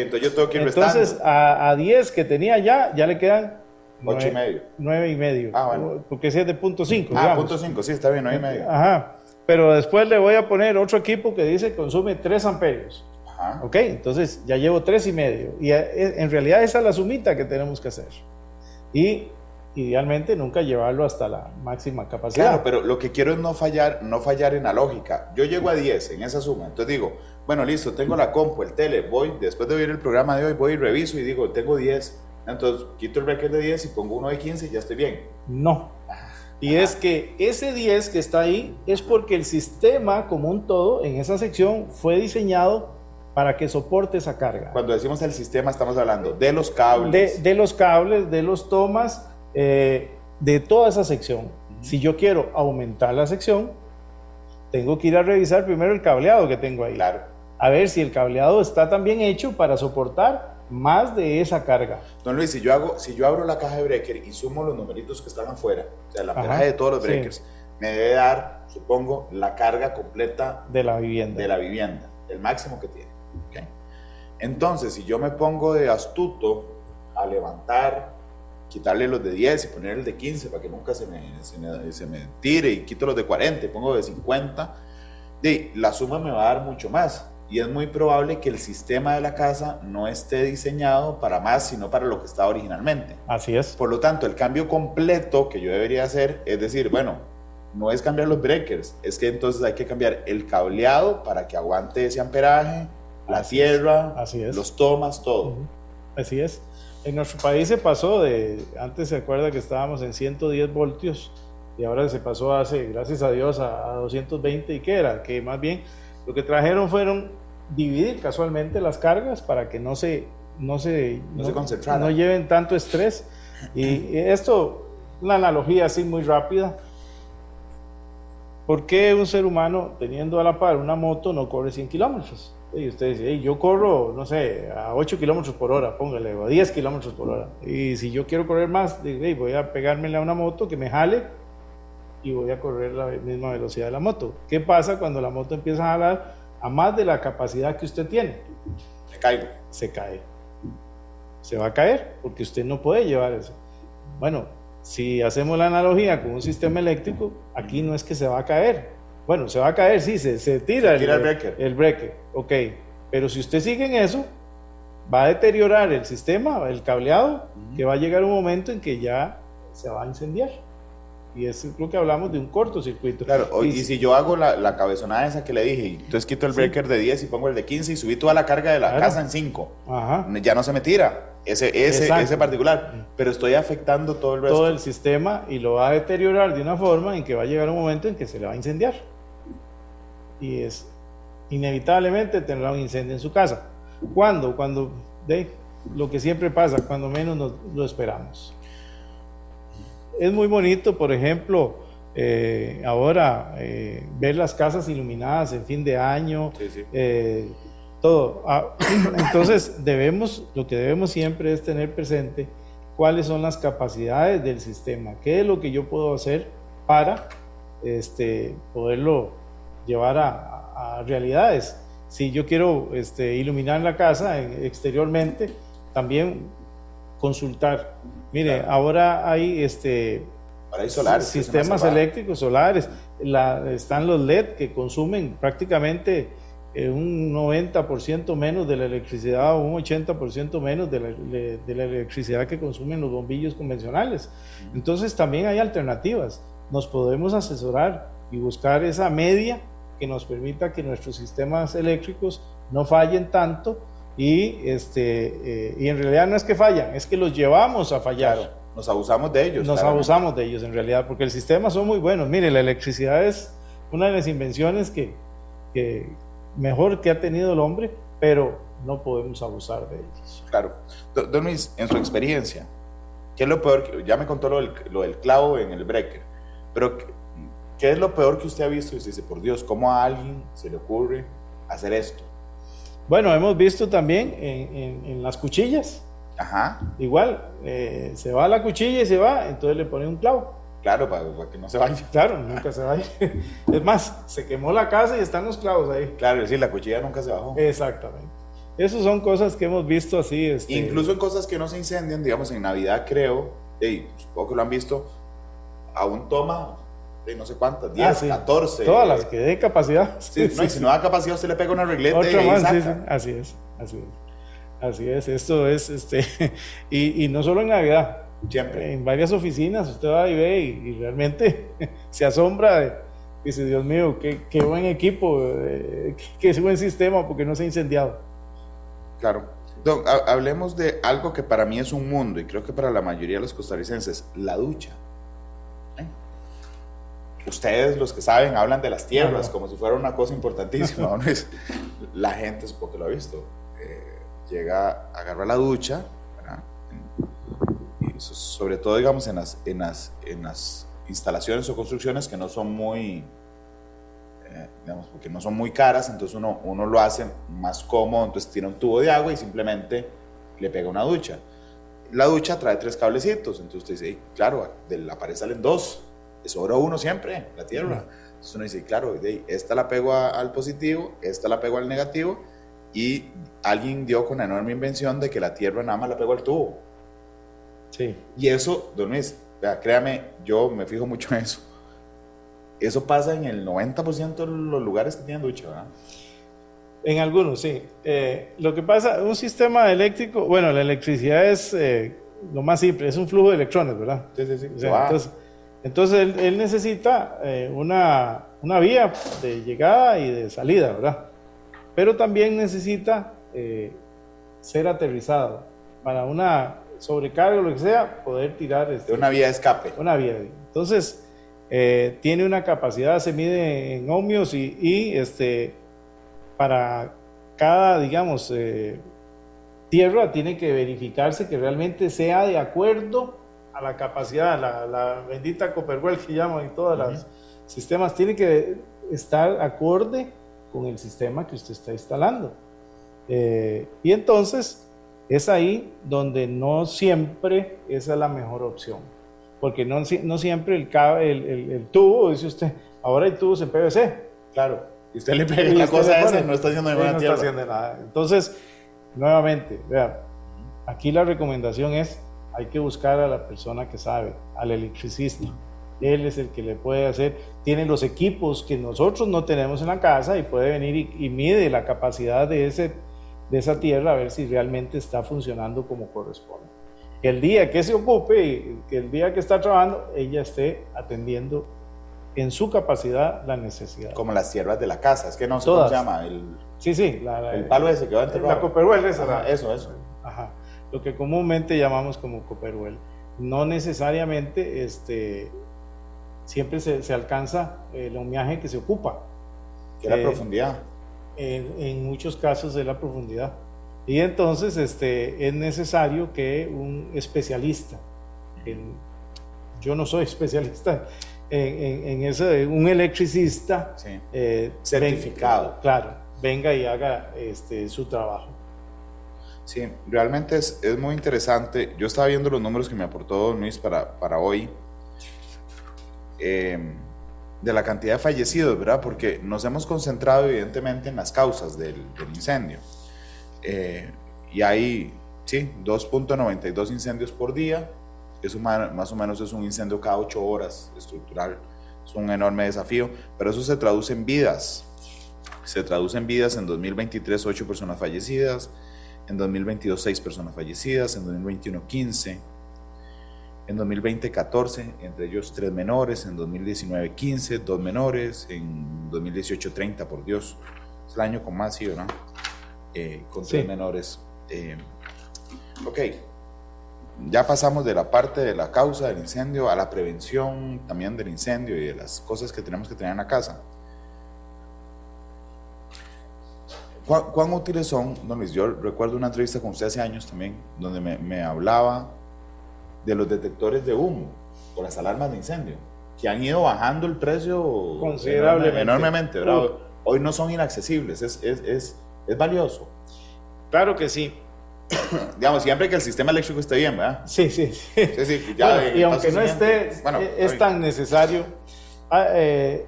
[0.03, 3.65] Entonces yo tengo que ir Entonces, a, a 10 que tenía ya, ya le quedan
[4.07, 4.63] Ocho y medio.
[4.79, 5.51] 9 y medio.
[5.55, 6.05] Ah, bueno.
[6.09, 7.15] Porque ese es de punto 5.
[7.17, 8.71] Ah, punto 5, sí, está bien, 9 y medio.
[8.71, 9.17] Ajá.
[9.47, 13.05] Pero después le voy a poner otro equipo que dice consume 3 amperios.
[13.27, 13.61] Ajá.
[13.63, 15.55] Ok, entonces ya llevo 3 y medio.
[15.61, 18.09] Y eh, en realidad esa es la sumita que tenemos que hacer.
[18.93, 19.29] Y
[19.75, 22.47] idealmente nunca llevarlo hasta la máxima capacidad.
[22.47, 25.33] Claro, pero lo que quiero es no fallar, no fallar en la lógica.
[25.35, 28.73] Yo llego a 10 en esa suma, entonces digo, bueno, listo, tengo la compu, el
[28.73, 31.77] tele, voy, después de oír el programa de hoy, voy y reviso y digo, tengo
[31.77, 32.21] 10.
[32.47, 35.21] Entonces quito el bracket de 10 y pongo uno de 15 y ya estoy bien.
[35.49, 35.93] No.
[36.61, 41.05] Y es que ese 10 que está ahí es porque el sistema como un todo
[41.05, 42.95] en esa sección fue diseñado
[43.35, 44.71] para que soporte esa carga.
[44.73, 47.13] Cuando decimos el sistema, estamos hablando de los cables.
[47.13, 51.51] de, de los cables, de los tomas, eh, de toda esa sección.
[51.81, 53.73] Si yo quiero aumentar la sección,
[54.71, 56.95] tengo que ir a revisar primero el cableado que tengo ahí.
[56.95, 57.34] Claro.
[57.59, 62.01] A ver si el cableado está también hecho para soportar más de esa carga.
[62.23, 64.75] Don Luis, si yo, hago, si yo abro la caja de breaker y sumo los
[64.75, 67.09] numeritos que están afuera, o sea, Ajá, amperaje de todos los sí.
[67.09, 67.45] breakers,
[67.81, 71.41] me debe dar, supongo, la carga completa de la vivienda.
[71.41, 73.15] de la vivienda, el máximo que tiene.
[74.41, 76.67] Entonces, si yo me pongo de astuto
[77.15, 78.13] a levantar,
[78.69, 81.59] quitarle los de 10 y poner el de 15 para que nunca se me, se
[81.59, 84.75] me, se me tire y quito los de 40 y pongo de 50,
[85.41, 87.31] de, la suma me va a dar mucho más.
[87.51, 91.69] Y es muy probable que el sistema de la casa no esté diseñado para más,
[91.69, 93.17] sino para lo que estaba originalmente.
[93.27, 93.77] Así es.
[93.77, 97.19] Por lo tanto, el cambio completo que yo debería hacer es decir, bueno,
[97.75, 101.57] no es cambiar los breakers, es que entonces hay que cambiar el cableado para que
[101.57, 102.87] aguante ese amperaje,
[103.29, 104.15] la tierra,
[104.53, 105.57] los tomas, todo.
[106.17, 106.63] Así es.
[107.05, 111.33] En nuestro país se pasó de, antes se acuerda que estábamos en 110 voltios
[111.77, 115.61] y ahora se pasó hace, gracias a Dios, a, 220 y qué era, que más
[115.61, 115.83] bien
[116.27, 117.31] lo que trajeron fueron
[117.75, 120.27] dividir casualmente las cargas para que no se,
[120.59, 123.29] no se, no, no lleven tanto estrés.
[123.75, 124.87] Y esto,
[125.21, 126.77] una analogía así muy rápida.
[128.67, 132.55] ¿Por qué un ser humano teniendo a la par una moto no corre 100 kilómetros?
[132.73, 136.49] Y usted dice, yo corro, no sé, a 8 kilómetros por hora, póngale, o a
[136.49, 137.49] 10 kilómetros por hora.
[137.65, 141.23] Y si yo quiero correr más, voy a pegármela a una moto que me jale
[142.25, 144.35] y voy a correr la misma velocidad de la moto.
[144.49, 148.09] ¿Qué pasa cuando la moto empieza a jalar a más de la capacidad que usted
[148.09, 148.39] tiene?
[149.11, 149.49] Se cae.
[149.71, 150.21] Se cae.
[151.43, 153.53] Se va a caer porque usted no puede llevar eso.
[154.19, 154.47] Bueno,
[154.83, 158.45] si hacemos la analogía con un sistema eléctrico, aquí no es que se va a
[158.45, 158.89] caer,
[159.27, 161.57] bueno, se va a caer, sí, se, se tira, el, breaker.
[161.59, 162.53] El breaker, ok.
[163.11, 164.27] Pero si usted sigue en eso,
[165.13, 169.01] va a deteriorar el sistema, el cableado, que va a llegar un momento en que
[169.01, 169.41] ya
[169.73, 170.51] se va a incendiar.
[171.37, 173.25] Y es lo que hablamos de un cortocircuito.
[173.25, 176.53] Claro, y, si yo hago la, la, cabezonada esa que le dije, entonces quito el
[176.53, 178.99] breaker de 10 y pongo el de 15 y subí toda la carga de la
[179.01, 179.69] casa en 5,
[180.41, 184.57] ya no se me tira ese, ese, ese particular, pero estoy afectando todo el resto.
[184.57, 187.47] Todo el sistema y lo va a deteriorar de una forma en que va a
[187.47, 188.95] llegar un momento en que se le va a incendiar
[190.41, 190.87] y es
[191.51, 193.67] inevitablemente tendrá un incendio en su casa.
[194.15, 194.57] ¿Cuándo?
[194.57, 194.93] Cuando
[195.27, 195.51] de
[195.95, 198.55] lo que siempre pasa, cuando menos nos, lo esperamos.
[200.19, 201.77] Es muy bonito, por ejemplo,
[202.15, 206.53] eh, ahora eh, ver las casas iluminadas en fin de año,
[206.93, 207.49] eh,
[208.01, 208.45] todo.
[208.47, 208.77] Ah,
[209.17, 212.47] entonces debemos, lo que debemos siempre es tener presente
[212.97, 216.47] cuáles son las capacidades del sistema, qué es lo que yo puedo hacer
[216.87, 217.29] para
[217.83, 219.33] este, poderlo
[219.87, 221.77] llevar a, realidades.
[222.09, 225.51] Si yo quiero este, iluminar la casa exteriormente,
[225.93, 226.47] también
[227.19, 227.97] consultar.
[228.35, 230.27] Mire, ahora hay este
[230.89, 232.91] solares, sistemas eléctricos solares,
[233.71, 236.31] están los LED que consumen prácticamente
[236.75, 241.09] eh, un 90% menos de la electricidad o un 80% menos de la,
[241.65, 244.29] de la, electricidad que consumen los bombillos convencionales.
[244.75, 246.43] Entonces también hay alternativas.
[246.73, 249.61] Nos podemos asesorar y buscar esa media
[250.01, 252.43] que nos permita que nuestros sistemas eléctricos
[252.73, 253.79] no fallen tanto
[254.17, 258.01] y, este, eh, y en realidad no es que fallan, es que los llevamos a
[258.01, 258.55] fallar.
[258.77, 259.67] nos abusamos de ellos.
[259.67, 262.29] Nos abusamos de ellos en realidad, porque el sistema son muy buenos.
[262.29, 263.53] Mire, la electricidad es
[263.93, 265.15] una de las invenciones que,
[265.73, 266.09] que
[266.57, 270.45] mejor que ha tenido el hombre, pero no podemos abusar de ellos.
[270.51, 270.75] Claro.
[271.15, 272.67] Don Luis, en su experiencia,
[273.37, 274.05] ¿qué es lo peor?
[274.05, 276.23] Ya me contó lo del, lo del clavo en el breaker,
[276.73, 276.99] pero
[277.79, 278.95] ¿Qué es lo peor que usted ha visto?
[278.95, 281.25] Y usted dice, por Dios, ¿cómo a alguien se le ocurre
[281.69, 282.23] hacer esto?
[283.09, 286.03] Bueno, hemos visto también en, las cuchillas.
[286.37, 286.81] Ajá.
[286.99, 290.55] Igual, eh, se va la cuchilla y se va, entonces le pone un clavo.
[290.83, 291.97] Claro, para, que no se vaya.
[292.13, 293.05] Claro, nunca se vaya.
[293.73, 296.15] Es más, se quemó la casa y están los clavos ahí.
[296.19, 297.55] Claro, es decir, la cuchilla nunca se bajó.
[297.57, 298.29] Exactamente.
[298.77, 300.47] Esas son cosas que hemos visto así.
[300.51, 300.75] Este...
[300.75, 304.63] Incluso en cosas que no se incendian, digamos en Navidad creo, y supongo que lo
[304.63, 305.11] han visto,
[305.95, 306.77] aún toma
[307.25, 308.85] de no sé cuántas, 10, 14.
[308.85, 310.17] Todas las que den capacidad.
[310.21, 312.63] Sí, no, y si no da capacidad, usted le pega una regleta Otra y más,
[312.63, 313.05] saca.
[313.09, 314.25] Así es, así es.
[314.81, 316.25] Así es, esto es, este,
[316.91, 318.93] y, y, no solo en Navidad, siempre.
[318.93, 321.71] En varias oficinas usted va y ve y, realmente
[322.11, 322.93] se asombra, de,
[323.45, 327.63] dice, Dios mío, qué, qué buen equipo, eh, qué, qué, buen sistema, porque no se
[327.63, 328.19] ha incendiado.
[329.21, 329.55] Claro.
[329.85, 333.01] Don, hablemos de algo que para mí es un mundo y creo que para la
[333.01, 334.91] mayoría de los costarricenses, la ducha
[337.47, 341.19] ustedes los que saben hablan de las tierras como si fuera una cosa importantísima.
[342.15, 343.45] la gente supongo que lo ha visto.
[343.81, 344.19] Eh,
[344.51, 346.05] llega, agarra la ducha,
[348.01, 352.49] y sobre todo digamos en las, en, las, en las instalaciones o construcciones que no
[352.49, 353.25] son muy,
[354.47, 358.51] eh, digamos, porque no son muy caras, entonces uno, uno lo hace más cómodo, entonces
[358.51, 360.09] tiene un tubo de agua y simplemente
[360.59, 361.39] le pega una ducha.
[362.13, 366.03] La ducha trae tres cablecitos, entonces usted dice, claro, de la pared salen dos,
[366.49, 368.07] sobra uno siempre, la Tierra.
[368.27, 369.15] Entonces uno dice, claro,
[369.47, 372.43] esta la pego al positivo, esta la pego al negativo,
[372.93, 373.25] y
[373.63, 376.43] alguien dio con la enorme invención de que la Tierra nada más la pego al
[376.43, 376.79] tubo.
[377.91, 378.17] Sí.
[378.37, 379.37] Y eso, don Luis,
[379.83, 381.61] créame, yo me fijo mucho en eso.
[382.81, 385.87] Eso pasa en el 90% de los lugares que tienen ducha, ¿verdad?
[387.05, 387.83] En algunos, sí.
[388.03, 392.17] Eh, lo que pasa, un sistema eléctrico, bueno, la electricidad es eh,
[392.53, 394.27] lo más simple, es un flujo de electrones, ¿verdad?
[394.35, 394.67] Sí, sí, sí.
[394.67, 395.31] entonces,
[395.85, 401.27] Entonces él, él necesita eh, una, una, vía de llegada y de salida, ¿verdad?
[401.95, 403.93] Pero también necesita eh,
[404.63, 405.63] ser aterrizado
[406.03, 408.91] para una sobrecarga o lo que sea, poder tirar...
[408.91, 409.93] Este, una vía de escape.
[409.99, 410.39] Una vía.
[410.39, 411.29] Entonces,
[411.69, 415.75] eh, tiene una capacidad, se mide en ohmios y, y este,
[416.57, 417.13] para
[417.57, 418.51] cada, digamos,
[419.91, 423.44] tierra tiene que verificarse que realmente sea de acuerdo
[423.75, 427.27] a la capacidad, la, la bendita Copperwell que llaman y todos los
[427.67, 428.77] sistemas, tiene que
[429.11, 430.29] estar acorde
[430.73, 432.53] con el sistema que usted está instalando.
[433.29, 434.87] Eh, y entonces
[435.29, 438.99] es ahí donde no siempre esa es la mejor opción,
[439.61, 444.15] porque no, no siempre el, el, el, tubo, dice usted, ahora hay tubos en PVC,
[444.53, 444.95] claro.
[445.15, 447.13] Y usted le pega la cosa esa y no está haciendo nada.
[447.13, 447.99] No está haciendo nada.
[448.01, 448.57] Entonces,
[449.15, 450.23] nuevamente, vea,
[450.87, 452.21] aquí la recomendación es
[452.57, 455.49] hay que buscar a la persona que sabe, al electricista.
[456.01, 459.89] Él es el que le puede hacer, tiene los equipos que nosotros no tenemos en
[459.89, 462.93] la casa y puede venir y, mide la capacidad de, ese,
[463.51, 466.67] de esa tierra a ver si realmente está funcionando como corresponde.
[467.23, 471.67] El día que se ocupe, que el día que está trabajando, ella esté atendiendo
[472.35, 474.13] en su capacidad la necesidad.
[474.13, 476.27] Como las tierras de la casa, es que no sé cómo se llama.
[476.27, 476.45] El,
[476.79, 477.25] sí, sí.
[477.53, 478.57] el palo ese que va a enterrar.
[478.57, 479.49] La Copperwell esa.
[479.49, 479.93] eso, eso.
[480.23, 480.51] Ajá
[480.95, 482.97] lo que comúnmente llamamos como Copperwell.
[483.41, 485.51] No necesariamente este,
[486.45, 489.19] siempre se, alcanza el homenaje que se ocupa.
[490.01, 490.79] Que la eh, profundidad.
[491.37, 493.55] En, muchos casos de la profundidad.
[494.07, 497.99] Y entonces este, es necesario que un especialista,
[499.81, 501.09] yo no soy especialista
[501.51, 503.97] en, en, eso, un electricista
[504.33, 508.54] eh, certificado, claro, venga y haga este, su trabajo.
[509.65, 511.95] Sí, realmente es, es, muy interesante.
[511.99, 514.69] Yo estaba viendo los números que me aportó Luis para, para hoy,
[516.39, 516.79] eh,
[517.63, 519.01] de la cantidad de fallecidos, ¿verdad?
[519.01, 522.79] Porque nos hemos concentrado evidentemente en las causas del, del incendio.
[523.63, 524.11] Eh,
[524.53, 525.15] y hay,
[525.47, 527.91] sí, 2.92 incendios por día.
[528.43, 531.57] Eso más o menos es un incendio cada 8 horas estructural.
[532.05, 534.85] Es un enorme desafío, pero eso se traduce en vidas.
[535.65, 538.69] Se traduce en vidas en 2023, 8 personas fallecidas
[539.29, 542.41] en 2022 6 personas fallecidas, en 2021 15,
[543.67, 550.09] en 2020 14, entre ellos 3 menores, en 2019 15, 2 menores, en 2018 30,
[550.09, 550.57] por Dios,
[551.09, 552.07] es el año con más, sí, ¿no?
[552.93, 554.21] Eh, con 3 menores.
[554.51, 554.77] Eh,
[555.87, 555.99] ok,
[557.31, 561.29] ya pasamos de la parte de la causa del incendio a la prevención también del
[561.29, 563.63] incendio y de las cosas que tenemos que tener en la casa.
[567.07, 568.53] ¿Cuán, útiles son, don Luis?
[568.53, 572.09] Yo recuerdo una entrevista con usted hace años también, donde me, hablaba
[573.05, 574.29] de los detectores de humo
[574.75, 575.77] o las alarmas de incendio,
[576.21, 578.81] que han ido bajando el precio considerablemente.
[578.81, 579.71] Enormemente, ¿verdad?
[580.05, 582.89] Hoy no son inaccesibles, es, es, es, es valioso.
[583.71, 584.33] Claro que sí.
[585.39, 587.23] Digamos, siempre que el sistema eléctrico esté bien, ¿verdad?
[587.27, 587.73] Sí, sí.
[587.95, 588.55] sí.
[588.95, 589.91] y aunque no esté,
[590.39, 591.45] es tan necesario.
[592.11, 592.87] Ah, eh,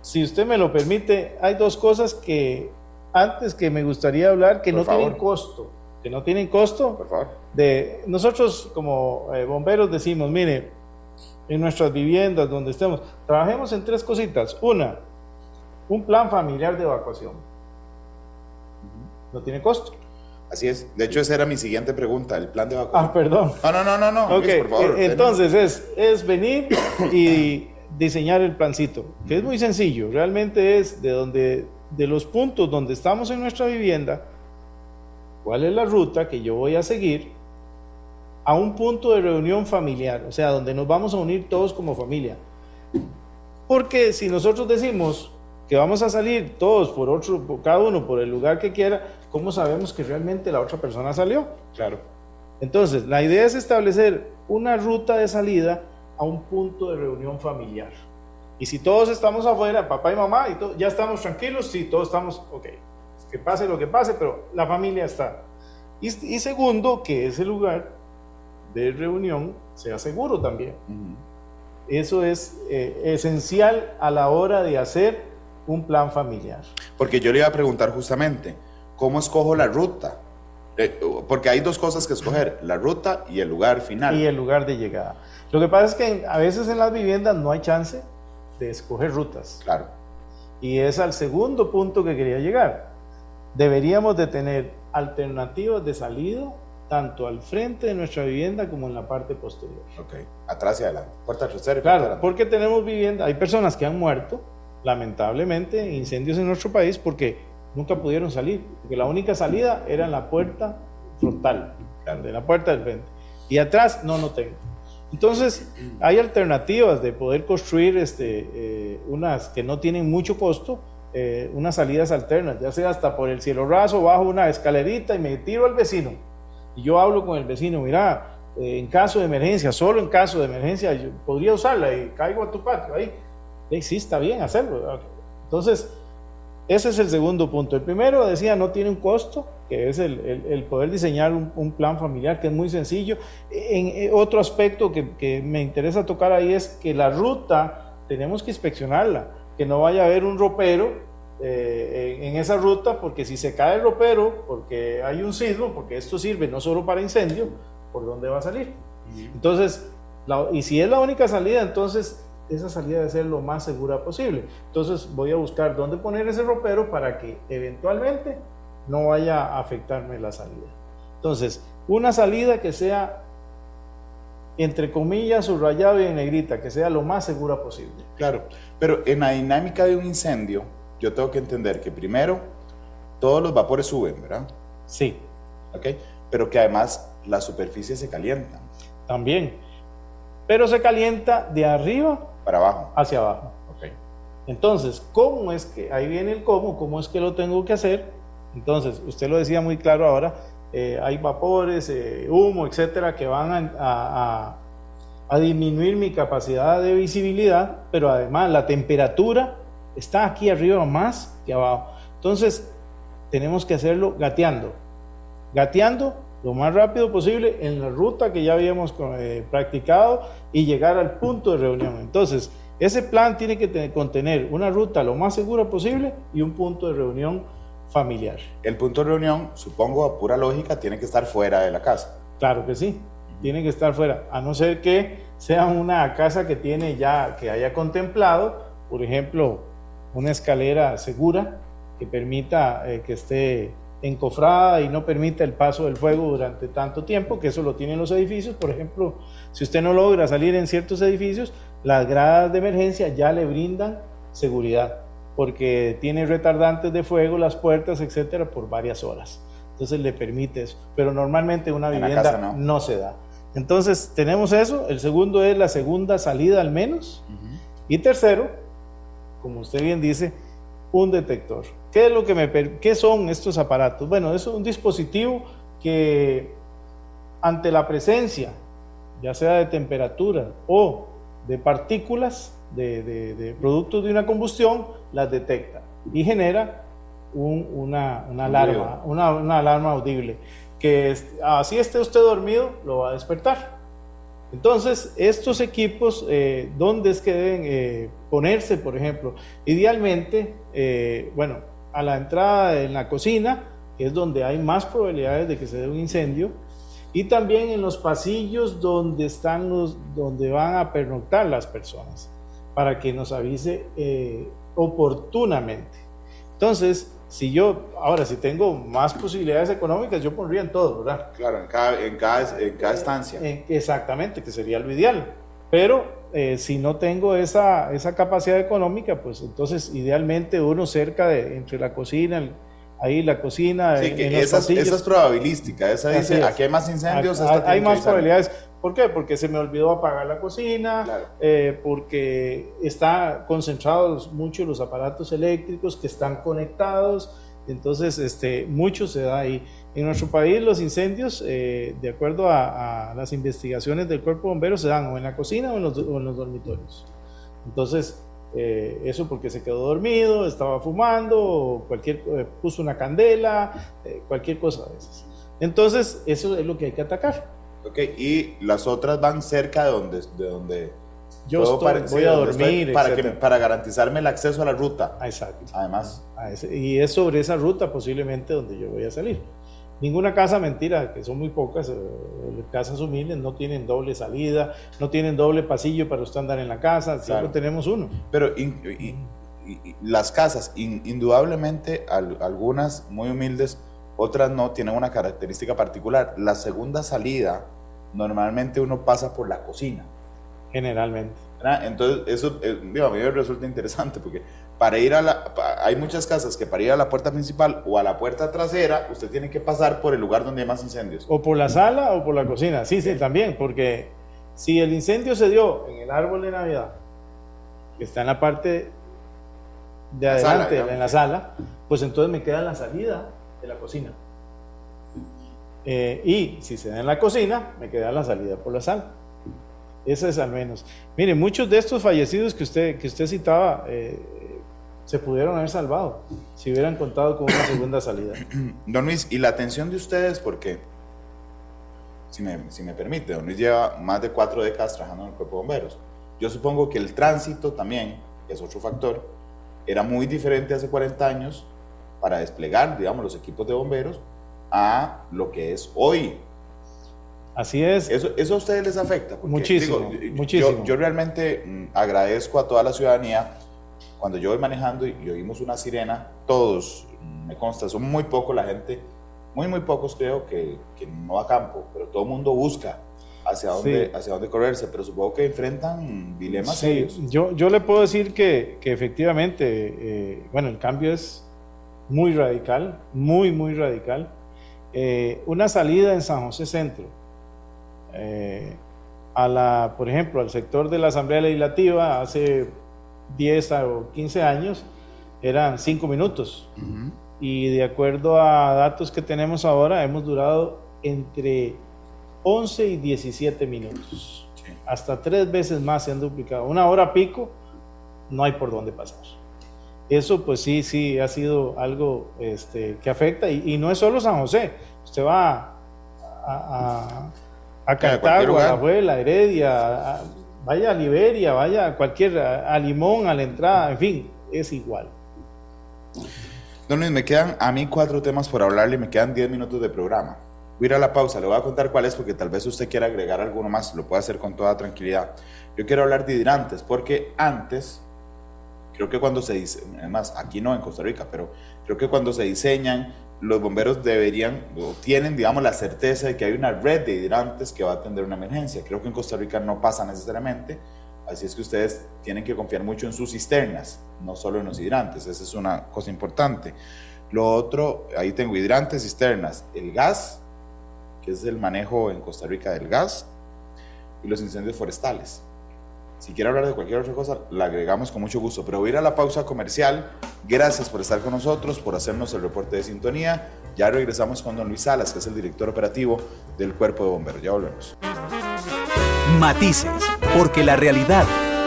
[0.00, 2.70] si usted me lo permite, hay dos cosas que
[3.14, 5.70] antes que me gustaría hablar que no tienen costo,
[6.02, 6.98] que no tienen costo.
[6.98, 7.28] Por favor.
[7.54, 10.72] De, nosotros como eh, bomberos decimos, mire,
[11.48, 14.58] en nuestras viviendas donde estemos, trabajemos en tres cositas.
[14.60, 14.98] Una,
[15.88, 17.32] un plan familiar de evacuación.
[19.32, 19.92] No tiene costo.
[20.50, 20.88] Así es.
[20.96, 23.10] De hecho, esa era mi siguiente pregunta, el plan de evacuación.
[23.10, 23.52] Ah, perdón.
[23.62, 24.36] No, no, no, no, no.
[24.38, 24.58] Okay.
[24.58, 26.68] por favor, e, Entonces es, es venir
[27.12, 30.10] y diseñar el plancito, que es muy sencillo.
[30.10, 34.22] Realmente es de donde de los puntos donde estamos en nuestra vivienda,
[35.44, 37.28] cuál es la ruta que yo voy a seguir
[38.44, 41.94] a un punto de reunión familiar, o sea, donde nos vamos a unir todos como
[41.94, 42.36] familia.
[43.66, 45.30] Porque si nosotros decimos
[45.68, 49.50] que vamos a salir todos por otro, cada uno por el lugar que quiera, ¿cómo
[49.50, 51.46] sabemos que realmente la otra persona salió?
[51.74, 51.98] Claro.
[52.60, 55.82] Entonces, la idea es establecer una ruta de salida
[56.18, 57.90] a un punto de reunión familiar.
[58.58, 62.42] Y si todos estamos afuera, papá y mamá, y ya estamos tranquilos, sí, todos estamos,
[62.52, 62.66] ok,
[63.30, 65.42] que pase lo que pase, pero la familia está.
[66.00, 67.92] Y, segundo, que ese lugar
[68.74, 70.74] de reunión sea seguro también.
[71.88, 75.22] Eso es eh, esencial a la hora de hacer
[75.66, 76.62] un plan familiar.
[76.98, 78.54] Porque yo le iba a preguntar justamente,
[78.96, 80.18] ¿cómo escojo la ruta?
[80.76, 84.14] Eh, porque hay dos cosas que escoger, la ruta y el lugar final.
[84.14, 85.16] Y el lugar de llegada.
[85.52, 88.02] Lo que pasa es que a veces en las viviendas no hay chance
[88.58, 89.60] de escoger rutas.
[89.64, 89.86] Claro.
[90.60, 92.90] Y es al segundo punto que quería llegar.
[93.54, 96.52] Deberíamos de tener alternativas de salida
[96.88, 99.82] tanto al frente de nuestra vivienda como en la parte posterior.
[99.98, 100.14] Ok,
[100.46, 101.10] atrás y adelante.
[101.26, 102.20] Puerta trasera Claro, puerta delante.
[102.20, 104.40] porque tenemos vivienda, hay personas que han muerto,
[104.84, 107.38] lamentablemente, incendios en nuestro país porque
[107.74, 110.76] nunca pudieron salir, porque la única salida era en la puerta
[111.18, 112.22] frontal, Claro.
[112.22, 113.04] de la puerta del frente.
[113.48, 114.54] Y atrás no, no tengo.
[115.14, 120.80] Entonces, hay alternativas de poder construir este, eh, unas que no tienen mucho costo,
[121.12, 125.20] eh, unas salidas alternas, ya sea hasta por el cielo raso, bajo una escalerita y
[125.20, 126.14] me tiro al vecino.
[126.74, 130.40] Y yo hablo con el vecino, mira, eh, en caso de emergencia, solo en caso
[130.40, 133.12] de emergencia, yo podría usarla y caigo a tu patio ahí.
[133.70, 134.98] Y sí, bien hacerlo.
[135.44, 135.96] Entonces,
[136.66, 137.76] ese es el segundo punto.
[137.76, 141.52] El primero, decía, no tiene un costo, que es el, el- el poder diseñar un,
[141.56, 143.16] un plan familiar, que es muy sencillo.
[143.50, 148.42] En, en otro aspecto que, que me interesa tocar ahí es que la ruta tenemos
[148.42, 150.92] que inspeccionarla, que no vaya a haber un ropero
[151.40, 155.72] eh, en, en esa ruta, porque si se cae el ropero, porque hay un sismo,
[155.74, 157.48] porque esto sirve no solo para incendio,
[157.92, 158.72] ¿por dónde va a salir?
[159.34, 159.90] Entonces,
[160.26, 164.04] la- y si es la única salida, entonces esa salida debe ser lo más segura
[164.04, 164.44] posible.
[164.66, 168.36] Entonces voy a buscar dónde poner ese ropero para que eventualmente
[168.88, 170.66] no vaya a afectarme la salida.
[171.16, 173.22] Entonces, una salida que sea,
[174.58, 178.04] entre comillas, subrayado y en negrita, que sea lo más segura posible.
[178.16, 178.42] Claro,
[178.78, 180.62] pero en la dinámica de un incendio,
[181.00, 182.40] yo tengo que entender que primero
[183.20, 184.46] todos los vapores suben, ¿verdad?
[184.86, 185.16] Sí,
[185.74, 185.86] ¿Ok?
[186.30, 188.60] Pero que además las superficies se calientan
[189.06, 189.58] también.
[190.46, 192.92] Pero se calienta de arriba para abajo.
[192.94, 193.52] hacia abajo.
[193.76, 193.88] Ok.
[194.46, 198.12] Entonces, ¿cómo es que, ahí viene el cómo, cómo es que lo tengo que hacer?
[198.54, 200.34] Entonces, usted lo decía muy claro ahora,
[200.72, 204.56] eh, hay vapores, eh, humo, etcétera, que van a,
[205.40, 209.56] disminuir mi capacidad de visibilidad, pero además la temperatura
[209.96, 211.90] está aquí arriba más que abajo.
[212.16, 212.72] Entonces,
[213.30, 214.72] tenemos que hacerlo gateando.
[215.52, 216.14] Gateando
[216.44, 221.12] lo más rápido posible en la ruta que ya habíamos eh, practicado y llegar al
[221.18, 221.96] punto de reunión.
[222.00, 226.52] Entonces, ese plan tiene que tener- contener una ruta lo más segura posible y un
[226.52, 227.42] punto de reunión
[227.94, 228.38] familiar.
[228.64, 232.18] El punto de reunión, supongo, a pura lógica, tiene que estar fuera de la casa.
[232.40, 233.00] Claro que sí,
[233.40, 237.50] tiene que estar fuera, a no ser que sea una casa que tiene ya, que
[237.50, 239.60] haya contemplado, por ejemplo,
[240.12, 241.60] una escalera segura
[242.00, 247.04] que permita eh, que esté encofrada y no permita el paso del fuego durante tanto
[247.04, 248.56] tiempo, que eso lo tienen los edificios.
[248.56, 249.18] Por ejemplo,
[249.52, 251.52] si usted no logra salir en ciertos edificios,
[251.84, 254.00] las gradas de emergencia ya le brindan
[254.32, 255.03] seguridad,
[255.36, 259.40] porque tiene retardantes de fuego, las puertas, etcétera, por varias horas.
[259.72, 260.76] Entonces le permite eso.
[260.94, 262.52] Pero normalmente una En vivienda no.
[262.56, 263.14] no se da.
[263.54, 264.88] Entonces tenemos eso.
[264.88, 267.22] El segundo es la segunda salida al menos.
[267.88, 268.48] Y tercero,
[269.42, 270.32] como usted bien dice,
[270.92, 271.64] un detector.
[271.92, 274.08] ¿Qué es lo que me qué son estos aparatos?
[274.08, 275.42] Bueno, es un dispositivo
[275.82, 276.52] que
[277.42, 278.52] ante la presencia,
[279.22, 281.06] ya sea de temperatura o
[281.46, 285.80] de partículas de, de- de productos de una combustión, las detecta
[286.12, 286.82] y genera
[287.32, 290.36] un- una, una Un alarma, una, una alarma audible,
[290.78, 293.72] que es- así esté usted dormido, lo va a despertar.
[294.52, 299.34] Entonces, estos equipos, eh, ¿dónde es que deben eh, ponerse, por ejemplo?
[299.64, 301.56] Idealmente, eh, bueno,
[301.92, 303.64] a la entrada en la cocina,
[303.98, 306.50] que es donde hay más probabilidades de que se dé un incendio,
[307.12, 312.30] y también en los pasillos donde están los, donde van a pernoctar las personas,
[312.74, 313.86] para que nos avise
[314.74, 315.98] oportunamente.
[316.52, 321.30] Entonces, si yo, ahora, si tengo más posibilidades económicas, yo pondría en todo, ¿verdad?
[321.36, 323.40] Claro, en cada, en cada, en cada estancia.
[323.42, 325.34] Eh, exactamente, que sería lo ideal.
[325.70, 331.56] Pero eh, si no tengo esa, esa capacidad económica, pues entonces idealmente uno cerca de,
[331.56, 332.52] entre la cocina, el-
[333.00, 335.90] ahí la cocina, Sí, en- que en esa, esa es probabilística.
[335.90, 336.44] Esa dice, es.
[336.44, 337.40] aquí hay más incendios.
[337.40, 338.50] Hay- esta hay, más probabilidades.
[338.84, 339.08] ¿Por qué?
[339.08, 341.24] Porque se me olvidó apagar la cocina, Claro.
[341.40, 347.34] eh, porque está concentrados mucho los aparatos eléctricos que están conectados,
[347.66, 349.64] entonces este, mucho se da ahí.
[349.94, 354.48] En nuestro país los incendios, eh, de acuerdo a, a las investigaciones del cuerpo de
[354.50, 357.06] bomberos, se dan o en la cocina o en los, o en los dormitorios.
[357.64, 358.22] Entonces,
[358.54, 364.20] eh, eso porque se quedó dormido, estaba fumando, o cualquier, eh, puso una candela, eh,
[364.28, 365.24] cualquier cosa de esas.
[365.58, 367.53] Entonces, eso es lo que hay que atacar.
[367.86, 370.92] Ok, y las otras van cerca de donde, de donde
[371.48, 375.18] Yo estoy- voy a estoy, dormir, para, que, para garantizarme el acceso a la ruta.
[375.22, 375.64] Exacto.
[375.74, 376.24] Además,
[376.70, 379.40] y es sobre esa ruta posiblemente donde yo voy a salir.
[380.00, 381.94] Ninguna casa, mentira, que son muy pocas, eh,
[382.72, 386.80] casas humildes no tienen doble salida, no tienen doble pasillo para usted andar en la
[386.80, 387.50] casa, siempre Claro.
[387.52, 388.08] tenemos uno.
[388.30, 389.14] pero in- y-
[389.66, 393.78] y las casas, in- indudablemente, al- algunas muy humildes,
[394.16, 396.34] otras no, tienen una característica particular.
[396.36, 397.64] La segunda salida,
[398.14, 400.04] normalmente uno pasa por la cocina.
[400.72, 401.34] Generalmente.
[401.82, 404.42] Entonces, eso eh, a mí me resulta interesante porque
[404.78, 407.98] para ir a la, hay muchas casas que para ir a la puerta principal o
[407.98, 411.24] a la puerta trasera, usted tiene que pasar por el lugar donde hay más incendios.
[411.28, 412.84] O por la sala o por la cocina.
[412.84, 414.10] Sí, sí, también, porque
[414.54, 416.92] si el incendio se dio en el árbol de Navidad,
[417.96, 418.90] que está en la parte
[420.12, 421.54] de adelante, en la sala,
[421.88, 423.30] pues entonces me queda la salida
[423.62, 424.12] de la cocina.
[425.84, 429.12] Eh, y si se da en la cocina, me queda la salida por la sala.
[430.06, 430.84] Esa es al menos.
[431.16, 434.18] Mire, muchos de estos fallecidos que usted, que usted citaba eh,
[435.04, 436.22] se pudieron haber salvado
[436.54, 438.34] si hubieran contado con una segunda salida.
[438.86, 440.40] Don Luis, ¿y la atención de ustedes?
[440.40, 440.78] Porque,
[442.30, 445.36] si me, si me permite, Don Luis lleva más de cuatro décadas trabajando en el
[445.36, 445.98] cuerpo de bomberos.
[446.40, 448.16] Yo supongo que el tránsito también,
[448.48, 449.26] es otro factor,
[449.86, 451.66] era muy diferente hace 40 años
[452.20, 454.20] para desplegar, digamos, los equipos de bomberos
[454.74, 456.34] a lo que es hoy.
[457.54, 458.10] Así es.
[458.10, 459.38] Eso, eso a ustedes les afecta.
[459.44, 460.84] muchísimo, muchísimo.
[460.84, 463.56] Yo, realmente mm, agradezco a toda la ciudadanía.
[464.18, 468.56] Cuando yo voy manejando y, oímos una sirena, todos, mm, me consta, son muy pocos
[468.56, 468.98] la gente,
[469.54, 472.98] muy, muy pocos creo que, que no a campo, pero todo el mundo busca
[473.46, 478.00] hacia dónde, hacia dónde correrse, pero supongo que enfrentan dilemas sí, Yo, yo le puedo
[478.00, 481.44] decir que, que efectivamente, eh, bueno, el cambio es
[482.08, 484.30] muy radical, muy, muy radical.
[484.96, 487.06] Eh, una salida en San José Centro,
[488.12, 488.76] eh,
[489.34, 492.68] a la, por ejemplo, al sector de la Asamblea Legislativa hace
[493.36, 494.84] 10 o 15 años,
[495.42, 496.68] eran 5 minutos.
[497.40, 501.74] Y de acuerdo a datos que tenemos ahora, hemos durado entre
[502.44, 504.48] 11 y 17 minutos.
[504.86, 506.64] Hasta tres veces más se han duplicado.
[506.64, 507.50] Una hora pico,
[508.30, 509.24] no hay por dónde pasar.
[510.08, 513.48] Eso pues sí, sí, ha sido algo este, que afecta.
[513.48, 514.72] Y, no es solo San José.
[515.04, 515.76] Usted va
[516.46, 517.30] a,
[517.86, 520.20] a, Cartago, a la Abuela, a Heredia,
[520.64, 525.08] vaya a Liberia, vaya a cualquier, a, Limón, a la entrada, en fin, es igual.
[526.88, 529.88] Don Luis, me quedan a mí cuatro temas por hablarle, me quedan 10 minutos de
[529.88, 530.36] programa.
[530.78, 532.66] Voy a ir a la pausa, le voy a contar cuál es porque tal vez
[532.66, 535.30] usted quiera agregar alguno más, lo puede hacer con toda tranquilidad.
[535.76, 538.02] Yo quiero hablar de hidrantes porque antes,
[538.94, 541.52] creo que cuando se dice, además aquí no en Costa Rica, pero
[541.84, 546.44] creo que cuando se diseñan, los bomberos deberían o tienen, digamos, la certeza de que
[546.44, 548.82] hay una red de hidrantes que va a atender una emergencia.
[548.84, 550.78] Creo que en Costa Rica no pasa necesariamente,
[551.28, 554.78] así es que ustedes tienen que confiar mucho en sus cisternas, no solo en los
[554.80, 556.72] hidrantes, esa es una cosa importante.
[557.32, 560.40] Lo otro, ahí tengo hidrantes, cisternas, el gas,
[561.22, 563.26] que es el manejo en Costa Rica del gas
[564.22, 565.42] y los incendios forestales.
[566.24, 568.64] Si quiere hablar de cualquier otra cosa, la agregamos con mucho gusto.
[568.64, 570.10] Pero voy a ir a la pausa comercial.
[570.48, 573.50] Gracias por estar con nosotros, por hacernos el reporte de sintonía.
[573.76, 576.16] Ya regresamos con don Luis Salas, que es el director operativo
[576.56, 577.42] del Cuerpo de Bomberos.
[577.42, 577.98] Ya volvemos.
[579.38, 579.90] Matices,
[580.34, 581.26] porque la realidad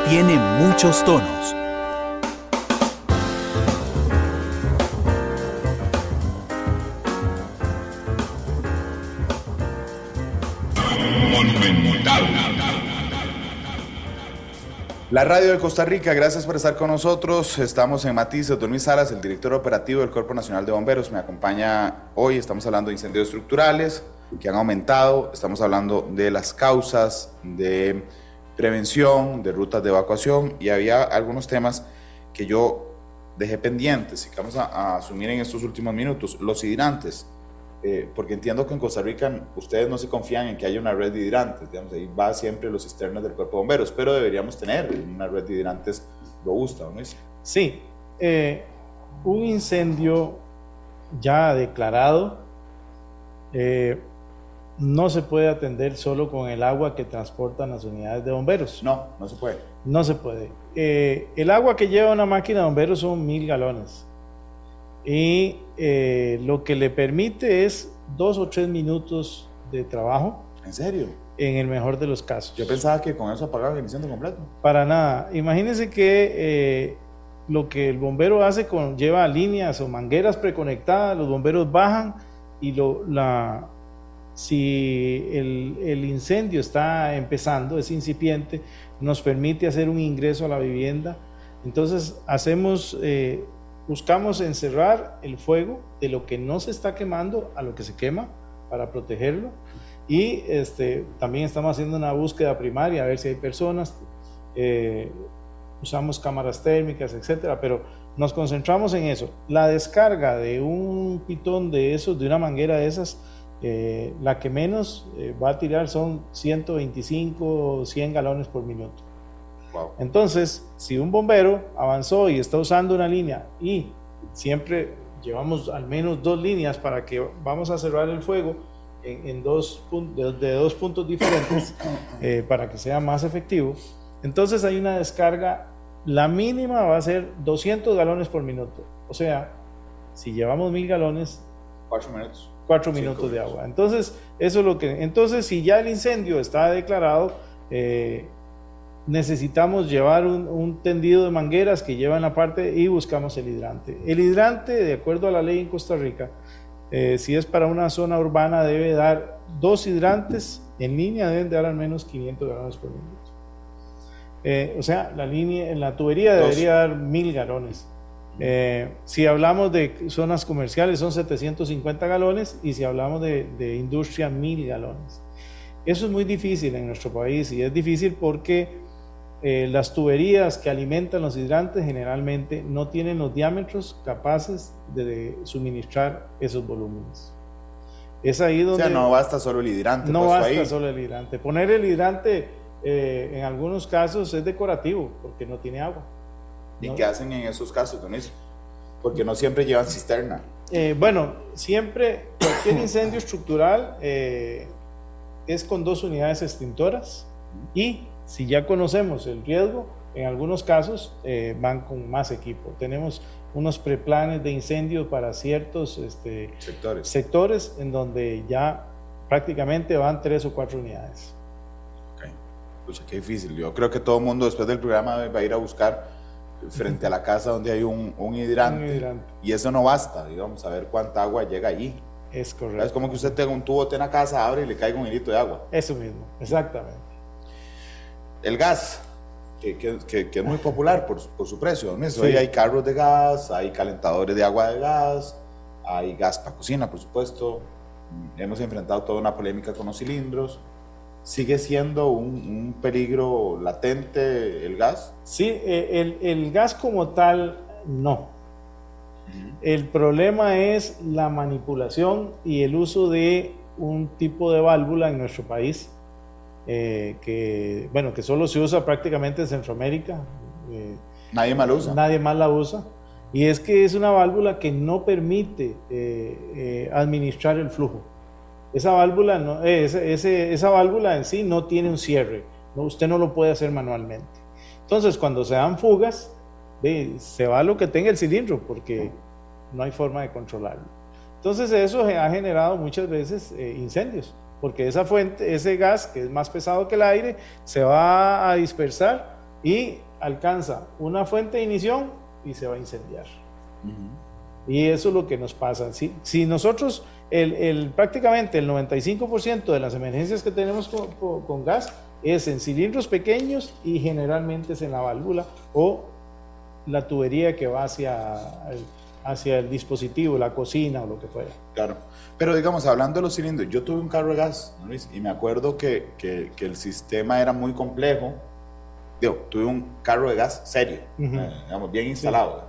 [0.10, 1.57] tiene muchos tonos.
[15.18, 17.58] La radio de Costa Rica, gracias por estar con nosotros.
[17.58, 21.12] Estamos en Matices, Luis Salas, el director operativo del Cuerpo Nacional de Bomberos.
[21.12, 24.04] Me acompaña hoy, estamos hablando de incendios estructurales
[24.40, 28.04] que han aumentado, estamos hablando de las causas, de
[28.56, 31.84] prevención, de rutas de evacuación y había algunos temas
[32.32, 32.94] que yo
[33.40, 36.38] dejé pendientes y que vamos a, a asumir en estos últimos minutos.
[36.40, 37.26] Los hidrantes.
[37.84, 40.94] Eh, porque entiendo que en Costa Rica ustedes no se confían en que haya una
[40.94, 44.58] red de hidrantes, digamos, ahí va siempre los cisternas del cuerpo de bomberos, pero deberíamos
[44.58, 46.08] tener una red de hidrantes
[46.44, 47.16] robusta, ¿no es?
[47.44, 47.80] Sí,
[48.20, 48.64] eh,
[49.24, 50.40] un incendio
[51.22, 52.40] ya declarado
[53.54, 54.00] eh,
[54.80, 58.82] no se puede atender solo con el agua que transportan las unidades de bomberos.
[58.82, 59.58] No, no se puede.
[59.86, 60.50] No se puede.
[60.76, 64.07] el agua que lleva una máquina de bomberos son mil galones
[65.08, 70.44] y eh, lo que le permite es dos o tres minutos de trabajo.
[70.66, 71.08] ¿En serio?
[71.38, 72.54] En el mejor de los casos.
[72.58, 74.38] Yo pensaba que con eso apagaba el incendio completo.
[74.62, 75.30] Para nada.
[75.32, 76.98] Imagínense que eh,
[77.48, 82.16] lo que el bombero hace con lleva líneas o mangueras preconectadas, los bomberos bajan
[82.60, 83.70] y lo, la,
[84.34, 88.62] si el, el, incendio está empezando, es incipiente,
[89.00, 91.18] nos permite hacer un ingreso a la vivienda.
[91.64, 93.46] Entonces hacemos eh,
[93.88, 97.96] Buscamos encerrar el fuego de lo que no se está quemando a lo que se
[97.96, 98.28] quema
[98.70, 99.52] para protegerlo.
[100.08, 103.98] Y este, también estamos haciendo una búsqueda primaria a ver si hay personas.
[104.56, 105.12] Eh,
[105.82, 107.84] usamos cámaras térmicas, etcétera, pero
[108.18, 109.30] nos concentramos en eso.
[109.48, 113.22] La descarga de un pitón de esos, de una manguera de esas,
[113.62, 119.07] eh, la que menos eh, va a tirar son 125 o 100 galones por minuto.
[120.00, 123.88] Entonces, si un bombero avanzó y está usando una línea y
[124.34, 128.56] siempre llevamos al menos dos líneas para que vamos a cerrar el fuego
[129.04, 129.84] en, dos
[130.16, 131.74] de, dos puntos diferentes
[132.22, 133.76] eh, para que sea más efectivo,
[134.24, 135.68] entonces hay una descarga,
[136.06, 138.84] la mínima va a ser 200 galones por minuto.
[139.08, 139.52] O sea,
[140.14, 141.42] si llevamos mil galones,
[141.90, 142.52] cuatro minutos.
[142.66, 143.64] Cuatro minutos de agua.
[143.64, 145.04] Entonces, eso es lo que.
[145.04, 147.32] Entonces, si ya el incendio está declarado,
[147.70, 148.28] eh,
[149.08, 153.98] necesitamos llevar un, tendido de mangueras que lleva en la parte y buscamos el hidrante.
[154.06, 156.30] El hidrante, de acuerdo a la ley en Costa Rica,
[156.92, 161.66] eh, si es para una zona urbana, debe dar dos hidrantes en línea, deben dar
[161.66, 163.32] al menos 500 galones por minuto.
[164.44, 167.88] Eh, o sea, la línea, la tubería debería dar mil galones.
[168.40, 174.30] Eh, si hablamos de zonas comerciales son 750 galones y si hablamos de, de industria,
[174.30, 175.22] mil galones.
[175.86, 178.87] Eso es muy difícil en nuestro país y es difícil porque
[179.44, 186.28] eh, las tuberías que alimentan los hidrantes generalmente no tienen los diámetros capaces de, suministrar
[186.40, 187.32] esos volúmenes.
[188.24, 188.84] Es ahí donde...
[188.84, 190.12] O sea, no basta solo el hidrante.
[190.12, 191.38] No basta solo el hidrante.
[191.38, 192.50] Poner el hidrante
[192.84, 196.04] eh, en algunos casos es decorativo porque no tiene agua.
[196.82, 198.32] ¿Y qué hacen en esos casos con eso?
[199.04, 200.42] Porque no siempre llevan cisterna.
[200.72, 207.28] Eh, bueno, siempre cualquier incendio estructural es con dos unidades extintoras
[207.74, 212.76] y si ya conocemos el riesgo, en algunos casos eh, van con más equipo.
[212.78, 213.22] Tenemos
[213.54, 217.08] unos preplanes de incendio para ciertos este, sectores.
[217.08, 218.86] sectores en donde ya
[219.30, 221.34] prácticamente van tres o cuatro unidades.
[222.16, 222.26] Ok,
[222.86, 223.56] pues qué difícil.
[223.56, 226.10] Yo creo que todo el mundo después del programa va a ir a buscar
[226.70, 230.70] frente a la casa donde hay un, un, hidrante, Y eso no basta, digamos, a
[230.70, 231.96] ver cuánta agua llega allí.
[232.34, 232.84] Es correcto.
[232.84, 235.08] Es como que usted tenga un tubo en la casa, abre y le caiga un
[235.08, 235.66] hilito de agua.
[235.72, 237.07] Eso mismo, exactamente
[238.48, 239.02] el gas,
[239.60, 240.00] que,
[240.32, 241.98] es muy popular por, su precio.
[242.22, 245.38] Hoy hay carros de gas, hay calentadores de agua de gas,
[245.86, 247.60] hay gas para cocina, por supuesto.
[248.38, 250.62] Hemos enfrentado toda una polémica con los cilindros.
[251.24, 255.14] ¿Sigue siendo un, peligro latente el gas?
[255.26, 258.30] Sí, eh, el, gas como tal, no.
[259.62, 265.44] El problema es la manipulación y el uso de un tipo de válvula en nuestro
[265.44, 265.90] país
[266.68, 270.22] eh, que, bueno, que solo se usa prácticamente en Centroamérica.
[270.70, 270.98] Eh,
[271.32, 271.94] nadie más la usa.
[271.94, 272.84] Nadie más la usa.
[273.32, 278.02] Y es que es una válvula que no permite eh, administrar el flujo.
[278.74, 282.44] Esa válvula, no, ese, esa válvula en sí no tiene un cierre.
[282.76, 282.84] ¿no?
[282.84, 284.28] Usted no lo puede hacer manualmente.
[284.82, 286.34] Entonces, cuando se dan fugas,
[287.18, 289.12] se va lo que tenga el cilindro porque
[289.74, 290.84] no hay forma de controlarlo.
[291.38, 296.50] Entonces, eso ha generado muchas veces incendios porque esa fuente, ese gas que es más
[296.50, 302.12] pesado que el aire, se va a dispersar y alcanza una fuente de ignición
[302.46, 303.26] y se va a incendiar.
[304.68, 305.94] Y eso es lo que nos pasa.
[305.94, 311.94] Si, si nosotros, el, prácticamente el 95% de las emergencias que tenemos con, con, gas
[312.24, 316.06] es en cilindros pequeños y generalmente es en la válvula o
[316.86, 318.36] la tubería que va hacia
[318.72, 318.84] el,
[319.24, 321.50] hacia el dispositivo, la cocina o lo que fuera.
[321.74, 321.96] Claro.
[322.38, 325.30] Pero digamos, hablando de los cilindros, yo tuve un carro de gas, Luis, y me
[325.30, 328.36] acuerdo que, que, el sistema era muy complejo.
[329.20, 332.66] Digo, tuve un carro de gas serio, eh, digamos, bien instalado.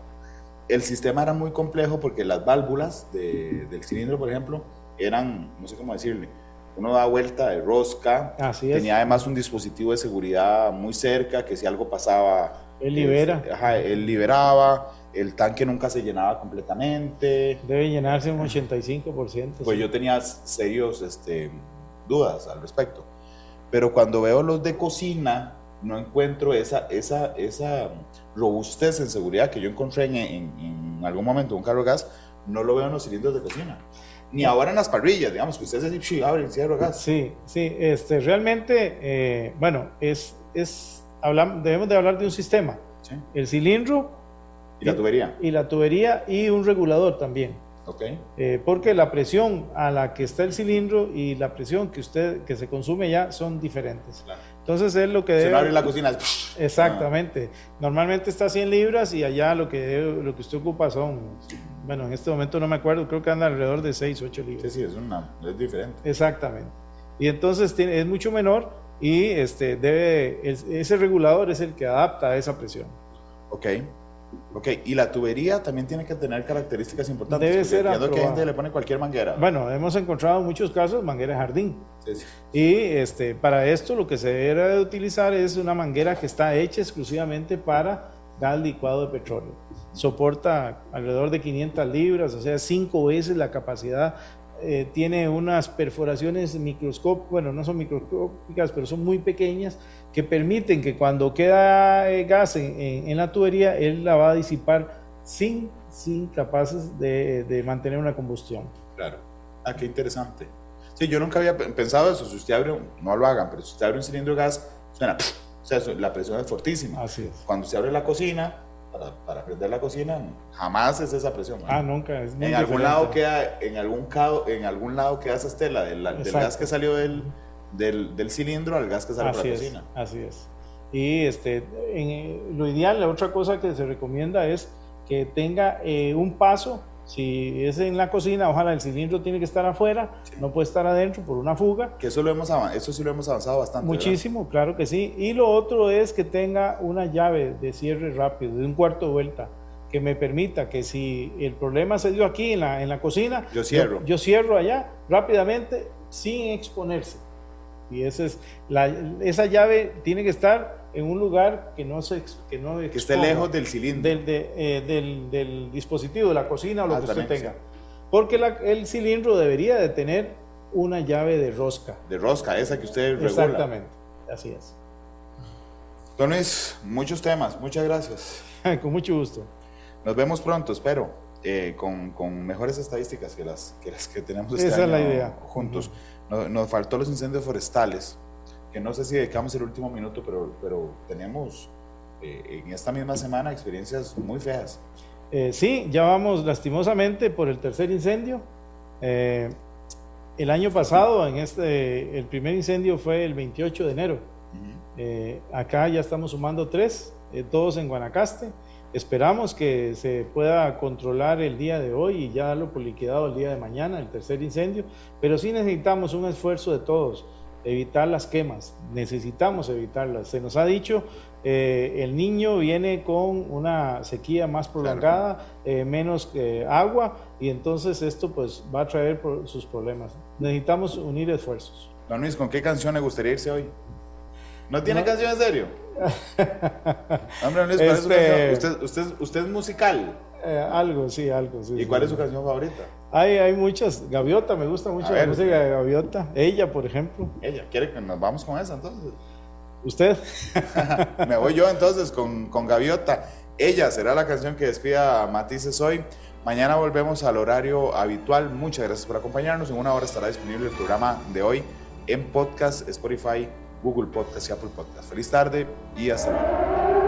[0.68, 4.64] El sistema era muy complejo porque las válvulas del cilindro, por ejemplo,
[4.98, 6.28] eran, no sé cómo decirle,
[6.76, 8.36] uno da vuelta de rosca.
[8.38, 8.76] Así es.
[8.76, 12.67] Tenía además un dispositivo de seguridad muy cerca que si algo pasaba...
[12.80, 13.42] Él libera.
[13.52, 17.58] ajá, él liberaba el tanque nunca se llenaba completamente.
[17.66, 19.64] Debe llenarse un 85%.
[19.64, 21.50] Pues yo tenía serios este,
[22.06, 23.04] dudas al respecto.
[23.70, 27.90] Pero cuando veo los de cocina, no encuentro esa, esa, esa
[28.34, 32.10] robustez en seguridad que yo encontré en, en, algún momento un carro de gas,
[32.46, 33.78] no lo veo en los cilindros de cocina.
[34.30, 37.00] Ni ahora en las parrillas, digamos, que ustedes sí, abren, cierran gas.
[37.00, 42.78] Sí, sí, este, realmente, eh, bueno, es, es, hablamos, debemos de hablar de un sistema.
[43.34, 44.10] El cilindro
[44.80, 45.36] ¿Y la tubería?
[45.40, 47.56] Y la tubería y un regulador también.
[48.36, 52.42] Eh, porque la presión a la que está el cilindro y la presión que usted
[52.44, 54.22] que se consume ya son diferentes.
[54.24, 54.40] Claro.
[54.60, 55.50] Entonces es lo que debe.
[55.50, 56.10] Se abre la cocina.
[56.58, 57.50] Exactamente.
[57.80, 61.38] Normalmente está a 100 libras y allá lo que lo que usted ocupa son,
[61.86, 64.72] bueno, en este momento no me acuerdo, creo que anda alrededor de 6, 8 libras.
[64.72, 65.98] Sí, sí, es, una, es diferente.
[66.04, 66.68] Exactamente.
[67.18, 68.70] Y entonces tiene, es mucho menor
[69.00, 72.86] y este debe ese regulador es el que adapta a esa presión.
[73.50, 73.66] Ok.
[74.52, 77.48] Ok, y la tubería también tiene que tener características importantes.
[77.48, 79.36] Debe ser que gente le pone cualquier manguera.
[79.38, 81.76] Bueno, hemos encontrado en muchos casos manguera de jardín.
[82.04, 82.24] Sí, sí.
[82.52, 86.54] Y este, para esto lo que se debe de utilizar es una manguera que está
[86.54, 89.54] hecha exclusivamente para gas licuado de petróleo.
[89.92, 94.16] Soporta alrededor de 500 libras, o sea, cinco veces la capacidad.
[94.60, 99.78] Eh, tiene unas perforaciones microscópicas, bueno, no son microscópicas, pero son muy pequeñas,
[100.12, 104.30] que permiten que cuando queda eh, gas en, en- en la tubería, él la va
[104.30, 108.64] a disipar sin, sin capaces de, de mantener una combustión.
[108.96, 109.18] Claro.
[109.64, 110.48] Ah, qué interesante.
[110.94, 112.24] Sí, yo nunca había pe- pensado eso.
[112.24, 114.68] Si usted abre, un- no lo hagan, pero si usted abre un cilindro de gas,
[114.92, 115.16] suena,
[115.62, 117.02] o sea, la presión es fortísima.
[117.02, 117.44] Así es.
[117.46, 118.64] Cuando se abre la cocina,
[118.98, 120.18] para, para prender la cocina,
[120.52, 121.60] jamás es esa presión.
[121.66, 122.22] Ah, nunca.
[122.22, 125.84] Es muy en algún lado queda, en algún, cado- en algún lado queda esa estela
[125.84, 127.22] del, gas que salió del,
[127.72, 129.84] del, del cilindro al gas que sale Así la es, cocina.
[129.94, 130.48] así es.
[130.92, 134.72] Y este, en, lo ideal, la otra cosa que se recomienda es
[135.06, 136.82] que tenga eh, un paso.
[137.08, 140.86] Si es en la cocina, ojalá el cilindro tiene que estar afuera, no puede estar
[140.86, 141.96] adentro por una fuga.
[141.98, 143.88] Que eso, lo hemos, eso sí lo hemos avanzado bastante.
[143.88, 143.94] ¿verdad?
[143.94, 145.14] Muchísimo, claro que sí.
[145.16, 149.12] Y lo otro es que tenga una llave de cierre rápido, de un cuarto de
[149.12, 149.48] vuelta,
[149.90, 153.46] que me permita que si el problema se dio aquí en la, en la cocina,
[153.54, 154.04] Yo cierro.
[154.04, 157.16] Yo, cierro allá rápidamente sin exponerse.
[157.90, 158.38] Y esa es
[158.68, 158.86] la,
[159.20, 162.98] esa llave tiene que estar en un lugar que no se que no Que esté
[163.14, 164.08] exponga lejos del cilindro.
[164.08, 167.40] del, de- eh, del, del dispositivo, de la cocina o lo Ah, que usted también,
[167.42, 167.54] tenga.
[168.10, 170.30] Porque la- el cilindro debería de tener
[170.72, 171.96] una llave de rosca.
[172.08, 173.28] De rosca, esa que usted regula.
[173.28, 173.88] Exactamente,
[174.32, 174.74] así es.
[176.18, 177.60] Luis, muchos temas.
[177.60, 178.42] Muchas gracias.
[178.82, 179.44] Con mucho gusto.
[180.04, 181.10] Nos vemos pronto, espero,
[181.44, 184.96] eh, con, con mejores estadísticas que las que, las que tenemos este Esa es la
[184.96, 185.36] año idea.
[185.42, 185.90] juntos.
[186.30, 188.18] nos, nos faltó los incendios forestales,
[188.72, 191.70] que no sé si dedicamos el último minuto, pero, pero tenemos
[192.22, 194.80] eh, en esta misma semana experiencias muy feas.
[195.30, 198.40] Eh, sí, ya vamos lastimosamente por el tercer incendio.
[199.02, 199.50] Eh,
[200.38, 204.18] el año pasado, en este, el primer incendio fue el 28 de enero.
[204.96, 207.12] Eh, acá ya estamos sumando tres,
[207.50, 208.50] todos en Guanacaste.
[208.94, 213.34] Esperamos que se pueda controlar el día de hoy y ya darlo por liquidado el
[213.34, 214.84] día de mañana, el tercer incendio.
[215.20, 217.26] Pero sí necesitamos un esfuerzo de todos,
[217.70, 218.74] evitar las quemas.
[218.92, 220.28] Necesitamos evitarlas.
[220.28, 221.04] Se nos ha dicho,
[221.44, 228.02] eh, el niño viene con una sequía más prolongada, eh, menos eh, agua, y entonces
[228.02, 230.16] esto pues va a traer por- sus problemas.
[230.38, 231.90] Necesitamos unir esfuerzos.
[232.08, 233.66] Don Luis, ¿con qué canción le gustaría irse hoy?
[234.70, 235.06] ¿No tiene No.
[235.06, 235.66] canción en serio?
[237.46, 238.52] Hombre, Luis, ¿cuál es su Este- canción?
[238.72, 240.18] Usted, usted, usted es musical.
[240.44, 241.62] Eh, algo, sí, algo.
[241.64, 241.86] Sí, ¿Y sí.
[241.86, 242.82] cuál es su canción favorita?
[243.10, 244.08] Hay, hay muchas.
[244.10, 245.28] Gaviota, me gusta mucho A la ver.
[245.28, 246.28] música de Gaviota.
[246.34, 247.28] Ella, por ejemplo.
[247.40, 249.12] Ella, ¿quiere que nos vamos con esa entonces?
[249.84, 250.16] ¿Usted?
[251.28, 253.24] Me voy yo entonces con, con Gaviota.
[253.56, 256.04] Ella será la canción que despida a Matices hoy.
[256.44, 258.50] Mañana volvemos al horario habitual.
[258.50, 259.70] Muchas gracias por acompañarnos.
[259.70, 261.62] En una hora estará disponible el programa de hoy
[262.06, 263.48] en podcast, Spotify,
[263.82, 265.08] Google Podcast y Apple Podcast.
[265.08, 267.07] Feliz tarde y hasta luego.